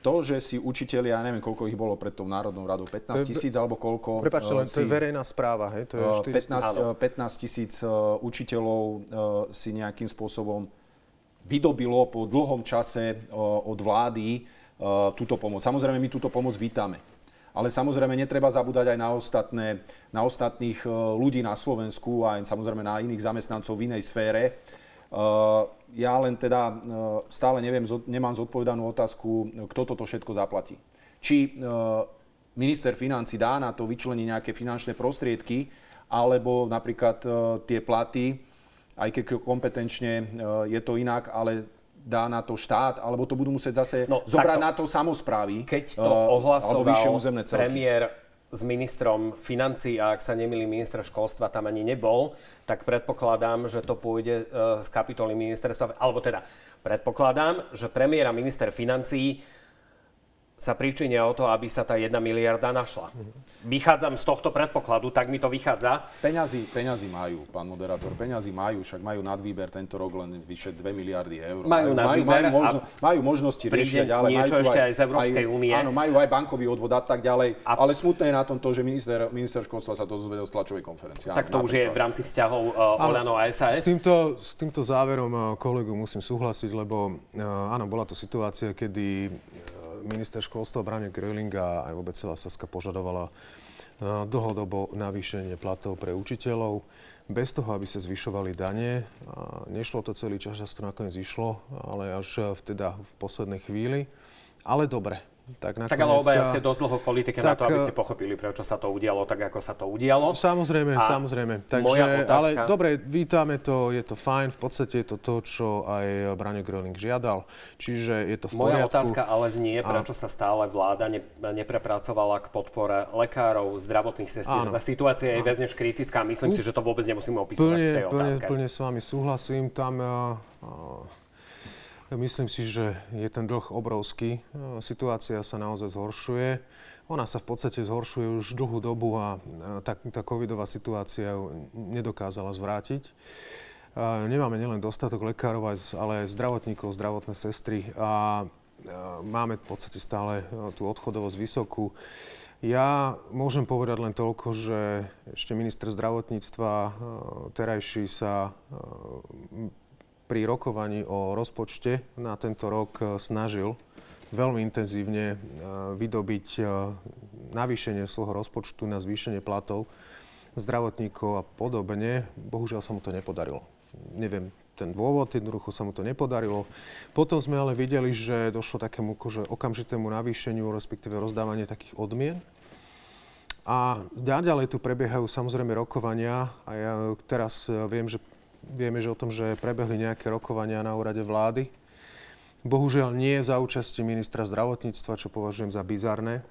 [0.07, 3.51] to, že si učiteľia, ja neviem, koľko ich bolo pred tou Národnou radou, 15 tisíc
[3.59, 4.23] alebo koľko...
[4.23, 5.91] Prepačte, len to je verejná správa, hej?
[5.91, 6.07] To je
[6.47, 6.95] 400...
[6.95, 7.83] 15, 15 tisíc
[8.23, 9.03] učiteľov
[9.51, 10.71] si nejakým spôsobom
[11.43, 13.27] vydobilo po dlhom čase
[13.67, 14.47] od vlády
[15.19, 15.67] túto pomoc.
[15.67, 17.03] Samozrejme, my túto pomoc vítame.
[17.51, 19.67] Ale samozrejme netreba zabúdať aj na, ostatné,
[20.15, 20.87] na ostatných
[21.19, 24.86] ľudí na Slovensku a aj samozrejme na iných zamestnancov v inej sfére Eh,
[25.97, 26.77] ja len teda eh,
[27.31, 30.77] stále neviem, nemám zodpovedanú otázku, kto toto všetko zaplatí.
[31.23, 32.03] Či eh,
[32.57, 35.69] minister financí dá na to vyčlení nejaké finančné prostriedky,
[36.07, 37.19] alebo napríklad
[37.67, 38.39] tie platy,
[38.95, 40.13] aj keď kompetenčne
[40.71, 41.67] je to inak, ale
[42.07, 45.67] dá na to štát, alebo to budú musieť zase no, zobrať takto, na to samozprávy.
[45.67, 46.87] Keď to uh, ohlasoval
[47.51, 48.07] premiér
[48.57, 52.33] s ministrom financí a ak sa nemili ministra školstva tam ani nebol,
[52.65, 56.41] tak predpokladám, že to pôjde uh, z kapitoly ministerstva, alebo teda
[56.81, 59.45] predpokladám, že premiér minister financí
[60.57, 63.13] sa pričinia o to, aby sa tá jedna miliarda našla.
[63.69, 66.09] Vychádzam z tohto predpokladu, tak mi to vychádza.
[66.25, 70.81] Peňazí, peňazí majú, pán moderátor, peňazí majú, však majú nadvýber tento rok len vyše 2
[70.97, 71.69] miliardy eur.
[71.69, 74.93] Majú, majú nadvýber majú, majú, možno, majú možnosti riešiť, ale niečo majú ešte aj, aj
[74.97, 75.73] z Európskej únie.
[75.77, 78.73] Áno, majú aj bankový odvod a tak ďalej, a, ale smutné je na tom to,
[78.73, 81.37] že minister, minister školstva sa to dozvedel z tlačovej konferencie.
[81.37, 83.85] Tak to už je v rámci vzťahov uh, Olano a SAS.
[83.85, 88.73] S týmto, s týmto záverom uh, kolegu musím súhlasiť, lebo uh, áno, bola to situácia,
[88.73, 89.29] kedy
[90.07, 96.15] minister školstva Brane Gröling a aj vôbec celá Saska požadovala eh, dlhodobo navýšenie platov pre
[96.15, 96.87] učiteľov
[97.27, 99.03] bez toho, aby sa zvyšovali dane.
[99.67, 104.07] Nešlo to celý čas, že to nakoniec išlo, ale až v, teda v poslednej chvíli.
[104.67, 105.23] Ale dobre,
[105.63, 108.01] tak, tak ale obaja ste dosť dlho v politike tak, na to, aby ste eh,
[108.03, 110.35] pochopili, prečo sa to udialo tak, ako sa to udialo.
[110.35, 111.71] Samozrejme, a samozrejme.
[111.71, 112.35] Takže, moja otázka...
[112.35, 116.67] Ale dobre, vítame to, je to fajn, v podstate je to to, čo aj Braňo
[116.67, 117.47] Gröling žiadal,
[117.79, 118.91] čiže je to v moja poriadku.
[118.91, 124.67] Moja otázka ale znie, prečo sa stále vláda ne, neprepracovala k podpore lekárov, zdravotných sestier.
[124.67, 126.57] Tá situácia je viac než kritická, myslím U...
[126.59, 128.43] si, že to vôbec nemusíme opísať plne, v tej otázke.
[128.43, 129.95] Plne, plne s vami súhlasím, tam...
[130.03, 131.26] Uh, uh,
[132.15, 134.39] Myslím si, že je ten dlh obrovský.
[134.79, 136.63] Situácia sa naozaj zhoršuje.
[137.11, 139.43] Ona sa v podstate zhoršuje už dlhú dobu a
[139.83, 143.11] tá, tá covidová situácia ju nedokázala zvrátiť.
[144.31, 145.67] Nemáme nielen dostatok lekárov,
[145.99, 148.47] ale aj zdravotníkov, zdravotné sestry a
[149.27, 150.47] máme v podstate stále
[150.79, 151.91] tú odchodovosť vysokú.
[152.63, 154.81] Ja môžem povedať len toľko, že
[155.35, 156.73] ešte minister zdravotníctva
[157.51, 158.55] terajší sa
[160.27, 163.79] pri rokovaní o rozpočte na tento rok e, snažil
[164.35, 165.37] veľmi intenzívne e,
[165.95, 166.63] vydobiť e,
[167.55, 169.87] navýšenie svojho rozpočtu na zvýšenie platov
[170.59, 172.27] zdravotníkov a podobne.
[172.35, 173.63] Bohužiaľ sa mu to nepodarilo.
[174.13, 176.69] Neviem ten dôvod, jednoducho sa mu to nepodarilo.
[177.17, 182.45] Potom sme ale videli, že došlo takému akože okamžitému navýšeniu, respektíve rozdávanie takých odmien.
[183.67, 186.93] A ďalej tu prebiehajú samozrejme rokovania a ja
[187.27, 188.23] teraz viem, že
[188.75, 191.71] Vieme, že o tom, že prebehli nejaké rokovania na úrade vlády.
[192.67, 196.43] Bohužiaľ nie za účasti ministra zdravotníctva, čo považujem za bizarné.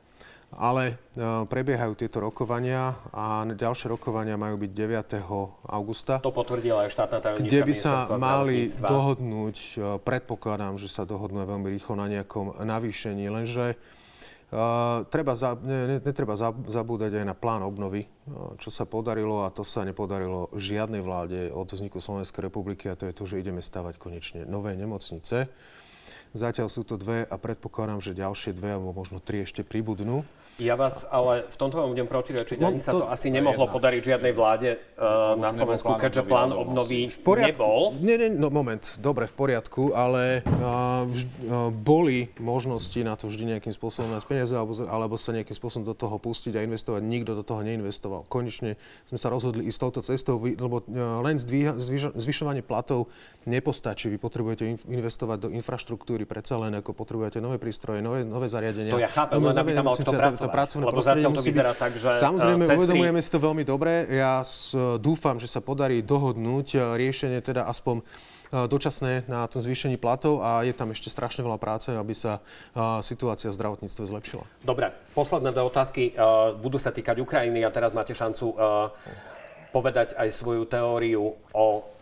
[0.56, 5.68] Ale e, prebiehajú tieto rokovania a ďalšie rokovania majú byť 9.
[5.68, 6.24] augusta.
[6.24, 11.44] To potvrdila aj štátna tajomníčka Kde by sa mali dohodnúť, e, predpokladám, že sa dohodnú
[11.44, 13.76] veľmi rýchlo na nejakom navýšení, lenže
[15.12, 18.08] treba za, ne, netreba za, zabúdať aj na plán obnovy,
[18.58, 23.10] čo sa podarilo a to sa nepodarilo žiadnej vláde od vzniku Slovenskej republiky a to
[23.10, 25.52] je to, že ideme stavať konečne nové nemocnice.
[26.36, 30.28] Zatiaľ sú to dve a predpokladám, že ďalšie dve alebo možno tri ešte pribudnú.
[30.56, 32.64] Ja vás ale v tomto vám budem protirečiť.
[32.64, 33.76] No, Ani sa to, to asi nemohlo jedna.
[33.76, 37.82] podariť žiadnej vláde uh, na Slovensku, plán keďže plán obnovy v poriadku, nebol.
[38.00, 43.28] Nie, nie, no moment, dobre, v poriadku, ale uh, vž, uh, boli možnosti na to
[43.28, 47.04] vždy nejakým spôsobom nájsť peniaze alebo, alebo sa nejakým spôsobom do toho pustiť a investovať.
[47.04, 48.24] Nikto do toho neinvestoval.
[48.32, 48.80] Konečne
[49.12, 51.76] sme sa rozhodli ísť touto cestou, lebo uh, len zdvíha,
[52.16, 53.12] zvyšovanie platov
[53.44, 54.08] nepostačí.
[54.08, 58.92] Vy potrebujete investovať do infraštruktúry, predsa len ako potrebujete nové prístroje, nové, nové zariadenia.
[58.92, 62.62] To ja chápem, len aby tam to pracovné Lebo prostredie to vyzerá tak, že Samozrejme,
[62.62, 62.78] uh, sestry...
[62.82, 64.10] uvedomujeme si to veľmi dobre.
[64.10, 68.02] Ja s, dúfam, že sa podarí dohodnúť eh, riešenie teda aspoň
[68.56, 72.40] dočasné na tom zvýšení platov a je tam ešte strašne veľa práce, aby sa
[73.02, 74.46] situácia v zdravotníctve zlepšila.
[74.64, 76.14] Dobre, posledné dve otázky
[76.62, 78.56] budú sa týkať Ukrajiny a teraz máte šancu
[79.76, 81.95] povedať aj svoju teóriu o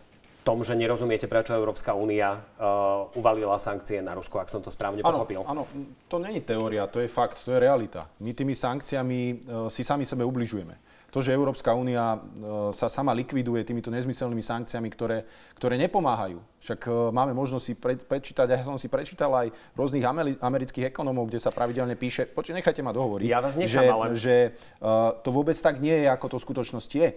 [0.44, 5.00] tom, že nerozumiete, prečo Európska únia uh, uvalila sankcie na Rusko, ak som to správne
[5.00, 5.40] ano, pochopil.
[5.48, 5.64] Áno,
[6.04, 8.12] to není teória, to je fakt, to je realita.
[8.20, 10.76] My tými sankciami uh, si sami sebe ubližujeme.
[11.14, 15.24] To, že Európska únia uh, sa sama likviduje týmito nezmyselnými sankciami, ktoré,
[15.56, 16.42] ktoré nepomáhajú.
[16.60, 20.04] Však uh, máme možnosť si pre, prečítať, ja som si prečítal aj rôznych
[20.42, 24.06] amerických ekonomov, kde sa pravidelne píše, počkaj, nechajte ma dohovoriť, ja vás nechám, že, ale...
[24.12, 24.36] že
[24.84, 27.10] uh, to vôbec tak nie je, ako to v skutočnosti je.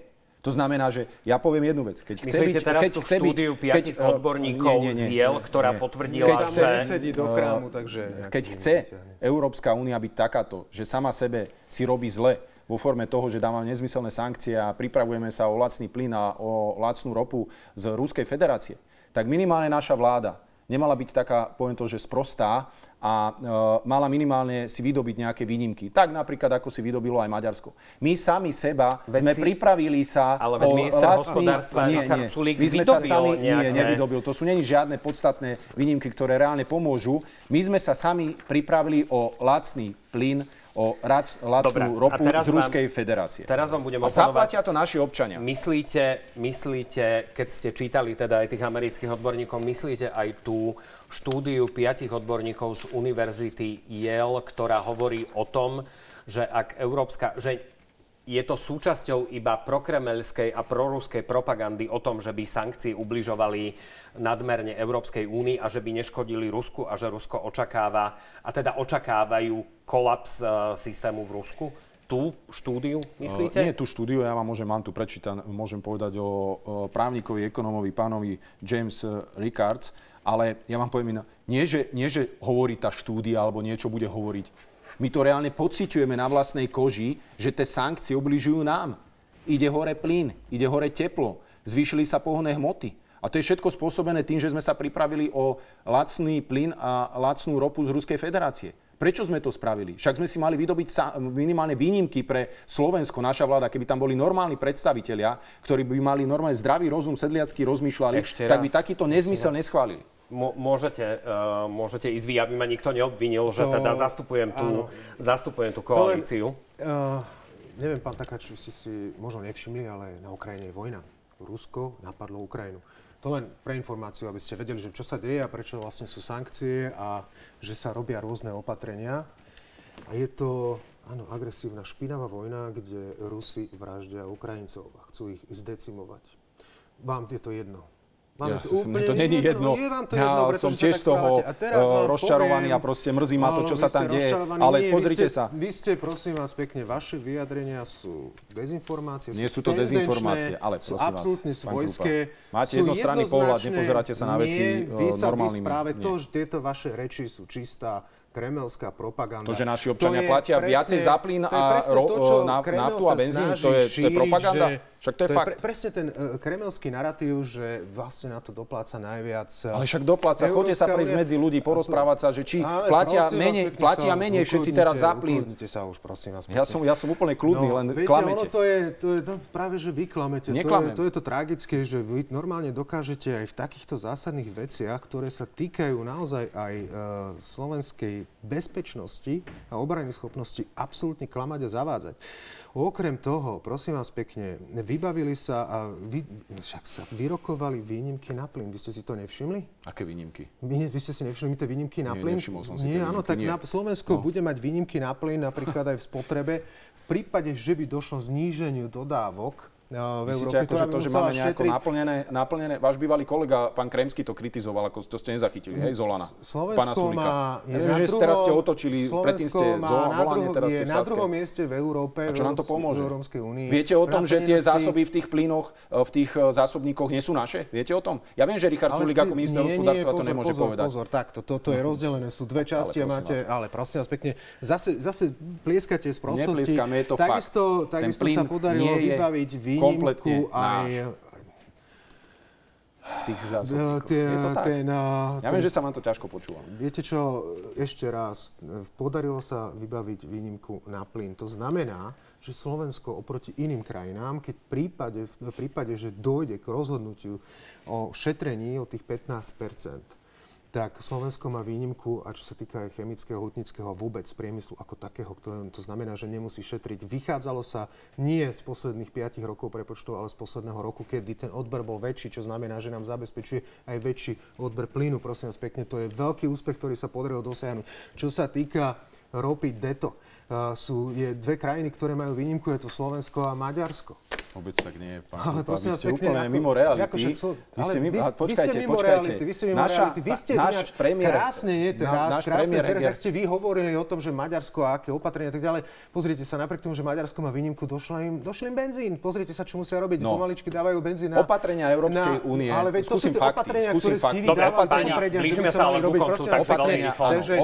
[0.47, 1.99] To znamená, že ja poviem jednu vec.
[1.99, 5.19] Keď chce byť, teraz keď tú chce štúdiu byť, keď, odborníkov nie, nie, nie, z
[5.19, 5.79] Yale, ktorá nie.
[5.83, 7.11] potvrdila, keď chce, že...
[7.11, 8.31] do krámu, takže...
[8.31, 8.73] Keď chce
[9.19, 13.67] Európska únia byť takáto, že sama sebe si robí zle, vo forme toho, že dávame
[13.67, 18.79] nezmyselné sankcie a pripravujeme sa o lacný plyn a o lacnú ropu z Ruskej federácie,
[19.11, 23.32] tak minimálne naša vláda nemala byť taká, poviem to, že sprostá a e,
[23.88, 25.93] mala minimálne si vydobiť nejaké výnimky.
[25.93, 27.72] Tak napríklad, ako si vydobilo aj Maďarsko.
[28.03, 32.30] My sami seba Veď sme pripravili sa Ale o minister lacný- hospodárstva nie, Richard nie.
[32.57, 34.20] My sme sa sami, nejaké- nie, nevydobil.
[34.26, 37.22] To sú není žiadne podstatné výnimky, ktoré reálne pomôžu.
[37.47, 40.41] My sme sa sami pripravili o lacný plyn,
[40.78, 43.43] o rac, lacnú Dobre, ropu z vám- Ruskej federácie.
[43.49, 44.30] Teraz vám budem a oponovať.
[44.30, 45.41] zaplatia to naši občania.
[45.41, 50.78] Myslíte, myslíte, keď ste čítali teda aj tých amerických odborníkov, myslíte aj tú
[51.09, 55.82] štúdiu piatich odborníkov z univerzity Yale, ktorá hovorí o tom,
[56.30, 57.57] že ak Európska, že
[58.28, 63.71] je to súčasťou iba prokremelskej a proruskej propagandy o tom, že by sankcie ubližovali
[64.19, 69.88] nadmerne Európskej únii a že by neškodili Rusku a že Rusko očakáva, a teda očakávajú
[69.88, 71.65] kolaps e, systému v Rusku?
[72.07, 73.63] Tú štúdiu, myslíte?
[73.63, 76.32] Uh, nie tú štúdiu, ja vám môžem, mám tu prečítan, môžem povedať o, o
[76.88, 79.03] právnikovi, ekonomovi, pánovi James
[79.36, 79.91] Rickards,
[80.23, 84.07] ale ja vám poviem, iná- nie že, nie že hovorí tá štúdia alebo niečo bude
[84.07, 84.66] hovoriť.
[84.97, 88.97] My to reálne pociťujeme na vlastnej koži, že tie sankcie obližujú nám.
[89.45, 91.37] Ide hore plyn, ide hore teplo,
[91.69, 92.97] zvýšili sa pohonné hmoty.
[93.21, 97.57] A to je všetko spôsobené tým, že sme sa pripravili o lacný plyn a lacnú
[97.57, 98.73] ropu z Ruskej federácie.
[98.97, 99.93] Prečo sme to spravili?
[99.93, 104.17] Však sme si mali vydobiť sa, minimálne výnimky pre Slovensko, naša vláda, keby tam boli
[104.17, 109.05] normálni predstavitelia, ktorí by mali normálne zdravý rozum, sedliacky rozmýšľali, Ešte tak by raz, takýto
[109.05, 110.01] nezmysel neschválili.
[110.33, 114.83] Môžete, uh, môžete ísť vy, aby ma nikto neobvinil, že To- teda zastupujem tú, áno.
[115.21, 116.45] zastupujem tú len- koalíciu.
[116.81, 117.21] Uh,
[117.77, 120.99] neviem, pán Takáč, či ste si možno nevšimli, ale na Ukrajine je vojna.
[121.37, 122.81] Rusko napadlo Ukrajinu.
[123.26, 126.22] To len pre informáciu, aby ste vedeli, že čo sa deje a prečo vlastne sú
[126.22, 127.26] sankcie a
[127.57, 129.26] že sa robia rôzne opatrenia.
[130.05, 130.78] A je to,
[131.09, 136.22] áno, agresívna špinavá vojna, kde Rusi vraždia Ukrajincov a chcú ich zdecimovať.
[137.01, 137.89] Vám je to jedno.
[138.38, 139.73] Vám Ja, je mne to není jedno.
[139.73, 141.41] Je vám to ja jedno, pretože som tiež z toho správate.
[141.41, 144.29] A teraz vám rozčarovaný poviem- a proste mrzí ma to, čo sa tam deje.
[144.61, 145.43] Ale Nie, pozrite vy ste, sa.
[145.49, 149.33] Vy ste, prosím vás pekne, vaše vyjadrenia sú dezinformácie.
[149.33, 152.13] Nie sú to dezinformácie, ale sú prosím vás, absolútne svojské.
[152.53, 156.11] Máte sú jednostranný pohľad, nepozeráte sa na veci, Nie, vy eh, sa normálnymi- práve to,
[156.15, 158.05] že tieto vaše reči sú čistá
[158.38, 159.43] kremelská propaganda.
[159.43, 162.05] To, že naši To občania je platia presne- viacej za plyn to je a ro-
[162.05, 164.67] to, čo na- Kreml naftu a benzín, to je- to je šíriť, propaganda.
[164.69, 165.61] že- Však to je fakt.
[165.61, 169.45] presne ten uh, kremelský narratív, že vlastne na to dopláca najviac.
[169.63, 171.21] eh, Ale však dopláca, chodte sa Európska únia.
[171.21, 175.13] medzi ľudí, porozprávať sa, že či Ale platia menej, platia sa menej všetci teraz za
[175.13, 175.53] plyn.
[175.59, 176.49] Sa už, prosím vás.
[176.49, 178.33] Ja som, ja som úplne kľudný, len No, viete, klamete.
[178.35, 180.49] ono to je, to je no, práve, že vy klamete.
[180.49, 180.91] To je, Neklamem.
[180.91, 185.45] to je to tragické, že vy normálne dokážete aj v takýchto zásadných veciach, ktoré sa
[185.45, 186.88] týkajú naozaj aj e,
[187.39, 192.15] slovenskej bezpečnosti a obrany schopnosti absolútne klamať a zavádzať.
[192.71, 196.21] Okrem toho, prosím vás pekne, vybavili sa a vy,
[196.53, 198.69] však sa vyrokovali výnimky na plyn.
[198.69, 199.84] Vy ste si to nevšimli?
[199.84, 200.45] Aké výnimky?
[200.61, 202.38] Vy, vy ste si nevšimli tie výnimky na Nie, plyn?
[202.38, 203.49] nevšimol som si Nie, áno, výnimky, tak nie.
[203.49, 204.21] na Slovensko No.
[204.21, 206.53] bude mať výnimky na plyn napríklad aj v spotrebe.
[206.93, 211.09] V prípade, že by došlo zníženiu dodávok v Myslíte, Európe, ako, že by to, že
[211.09, 215.31] máme nejako šetriť- naplnené, naplnené, váš bývalý kolega, pán Kremský, to kritizoval, ako to ste
[215.31, 216.27] nezachytili, hej, Zolana?
[216.43, 217.23] Slovensko pána Sulíka.
[217.23, 217.63] má...
[217.63, 220.88] Viem, že teraz ste otočili, predtým ste Slovensko má Zolana, na druhom, teraz ste je
[220.88, 221.07] v na Saske.
[221.07, 222.99] druhom mieste v Európe, A čo nám to pomôže?
[222.99, 223.67] v Európskej únii.
[223.69, 227.23] Viete o tom, že tie zásoby v tých plynoch, e, v tých e, zásobníkoch nie
[227.23, 227.71] sú naše?
[227.71, 228.19] Viete o tom?
[228.35, 230.85] Ja viem, že Richard ty- ako minister hospodárstva to nemôže pozor, povedať.
[230.85, 234.99] Pozor, takto, toto je rozdelené, sú dve časti a máte, ale prosím vás pekne, zase,
[234.99, 235.31] zase
[235.63, 236.75] plieskate z prostosti.
[236.75, 238.19] Neplieskame, je to takisto, fakt.
[238.27, 239.15] Sa podarilo nie
[239.78, 240.89] vybaviť kompletne výnimku aj...
[243.07, 244.03] V tých zásobníkoch.
[244.03, 244.65] tie- Je to tak?
[244.67, 246.59] ten, Ja ten- viem, že sa vám to ťažko počúva.
[246.75, 247.19] Viete čo,
[247.80, 248.51] ešte raz,
[248.99, 251.32] podarilo sa vybaviť výnimku na plyn.
[251.39, 252.11] To znamená,
[252.43, 257.39] že Slovensko oproti iným krajinám, keď v prípade, v prípade, že dojde k rozhodnutiu
[257.88, 259.55] o šetrení o tých 15
[260.68, 265.32] tak Slovensko má výnimku, a čo sa týka aj chemického, hutnického vôbec priemyslu ako takého,
[265.32, 267.07] ktoré, to znamená, že nemusí šetriť.
[267.07, 267.88] Vychádzalo sa
[268.20, 272.36] nie z posledných 5 rokov prepočtov, ale z posledného roku, kedy ten odber bol väčší,
[272.36, 275.24] čo znamená, že nám zabezpečuje aj väčší odber plynu.
[275.24, 277.88] Prosím vás pekne, to je veľký úspech, ktorý sa podarilo dosiahnuť.
[278.20, 278.99] Čo sa týka
[279.32, 280.20] ropy DETO,
[280.73, 284.15] sú, je dve krajiny, ktoré majú výnimku, je to Slovensko a Maďarsko.
[284.55, 287.03] Vôbec tak nie, pán Ale prosím vy ste úplne ako- mimo reality.
[287.05, 289.05] ako však sú- Vy ste mimo, vy- a vy ste počkajte, mimo počkajte.
[289.05, 290.19] reality, vy ste mimo Naša- reality.
[290.23, 293.41] Vy ste náš ináč premiér, krásne, nie, krás, náš krásne, premiér teraz, ak ste vy
[293.45, 296.95] hovorili o tom, že Maďarsko a aké opatrenia a tak ďalej, pozrite sa, napriek tomu,
[296.97, 299.13] že Maďarsko má výnimku, došla im, došiel im benzín.
[299.21, 300.25] Pozrite sa, čo musia robiť.
[300.25, 300.33] No.
[300.39, 301.43] Pomaličky dávajú benzín na...
[301.45, 302.73] Opatrenia Európskej únie.
[302.73, 305.69] Ale veď to sú tie opatrenia, skúsim ktoré ste vy dávali tomu predia, že by
[305.69, 306.21] sa mali robiť.
[306.23, 307.07] Prosím vás pekne.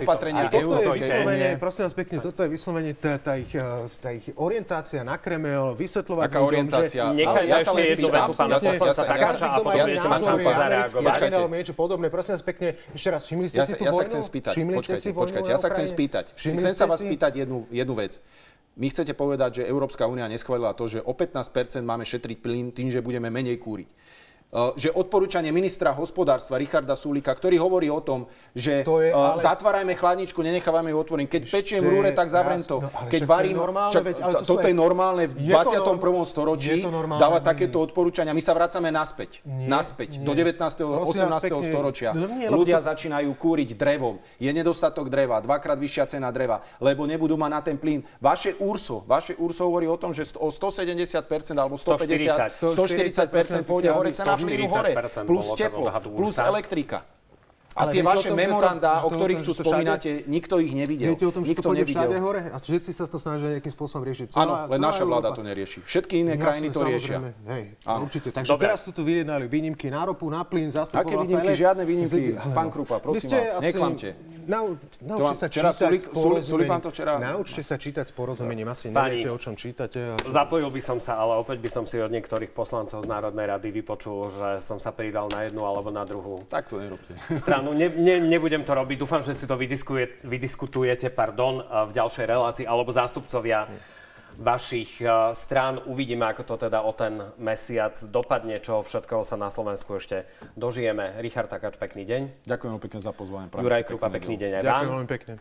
[0.03, 1.47] Opatrenia Európskej únie.
[1.57, 5.77] prosím vás pekne, toto je vyslovene tá, tá, ich, eh, tá ich orientácia na Kremel,
[5.77, 7.03] vysvetľovať Aká ľuďom, orientácia?
[7.03, 7.17] situácia.
[7.19, 11.03] Nechajme ja ešte jednu vetu pána poslanca Takáča a potom budete mať šancu zareagovať.
[11.03, 11.35] Počkajte.
[11.37, 12.05] alebo niečo podobné.
[12.09, 14.09] Prosím vás pekne, ešte raz, všimli ste Ja si tú ja sa vojnu?
[14.09, 16.25] chcem spýtať, Všimli počkajte, vojnu ja sa chcem spýtať.
[16.33, 18.17] Chcem sa vás spýtať jednu, jednu vec.
[18.73, 22.89] My chcete povedať, že Európska únia neschválila to, že o 15% máme šetriť plyn tým,
[22.89, 23.85] že budeme menej kúriť.
[24.53, 29.33] Uh, že odporúčanie ministra hospodárstva Richarda Sulika, ktorý hovorí o tom, že To je uh,
[29.33, 31.25] ale- zatvárajme chladničku, nenechávame ju otvorenú.
[31.25, 32.85] Keď pečiem v rúre, tak zavrem raz- to.
[32.85, 35.23] no, ale Keď však to je varím, normálne, však veď, ale to toto je normálne
[35.25, 35.97] v Je to 21.
[35.97, 36.85] norm- storočí
[37.17, 38.29] dávať takéto odporúčania.
[38.29, 39.41] My sa vracame naspäť.
[39.41, 40.21] Nie, naspäť.
[40.21, 40.25] nie.
[40.29, 40.53] Do 19.
[40.61, 41.49] Prosím vás 18.
[41.49, 42.09] pekne, storočia.
[42.13, 44.21] no nie, Ľudia to- začínajú kúriť drevom.
[44.37, 48.05] Je nedostatok dreva, dvakrát vyššia cena dreva, lebo nebudú mať na ten plyn.
[48.21, 51.25] Vaše URSO, vaše URSO hovorí o tom, že o 170%
[51.57, 54.93] alebo 150, 140% pôjde hore cena plynu hore.
[54.93, 57.03] 140% Plus teplo, plus elektrika.
[57.73, 60.73] A tie vaše tom, že to- memorandá, o to- ktorých to- tu spomínate, nikto ich
[60.73, 61.13] nevidel.
[61.13, 62.21] Viete o tom, že to pôjde všade nevidel.
[62.21, 62.41] hore?
[62.53, 64.27] A všetci sa to snažia nejakým spôsobom riešiť.
[64.35, 65.81] Áno, len naša vláda to nerieši.
[65.81, 67.17] Všetky iné krajiny to riešia.
[67.49, 68.05] Hej, Áno.
[68.05, 68.29] určite.
[68.29, 68.65] Takže Dobre.
[68.69, 71.47] teraz tu tu vyjednali výnimky na ropu, na plyn, zastupoval Aké výnimky?
[71.49, 72.21] ele- Žiadne výnimky.
[72.37, 72.67] Ale Pán.
[72.69, 74.09] Krupa, prosím vás, asi- neklamte.
[74.43, 76.11] Nau, naučte vám sa čítať Sulik-
[76.83, 78.67] to včera- Naučte sa čítať s porozumením.
[78.67, 80.19] Asi neviete, o čom čítate.
[80.27, 83.71] Zapojil by som sa, ale opäť by som si od niektorých poslancov z Národnej rady
[83.71, 87.15] vypočul, že som sa pridal na jednu alebo na druhú Tak to nerobte.
[87.31, 87.62] stranu.
[87.71, 88.99] Ne, ne, nebudem to robiť.
[88.99, 93.71] Dúfam, že si to vydiskutujete pardon, v ďalšej relácii, alebo zástupcovia
[94.39, 95.81] vašich eh, strán.
[95.85, 100.25] Uvidíme, ako to teda o ten mesiac dopadne, čo všetkého sa na Slovensku ešte
[100.57, 101.21] dožijeme.
[101.21, 102.21] Richard Takáč, pekný deň.
[102.47, 103.49] Ďakujem pekne za pozvanie.
[103.53, 104.93] Juraj Krupa, pekný deň aj Ďakujem vám.
[104.97, 105.33] veľmi pekne.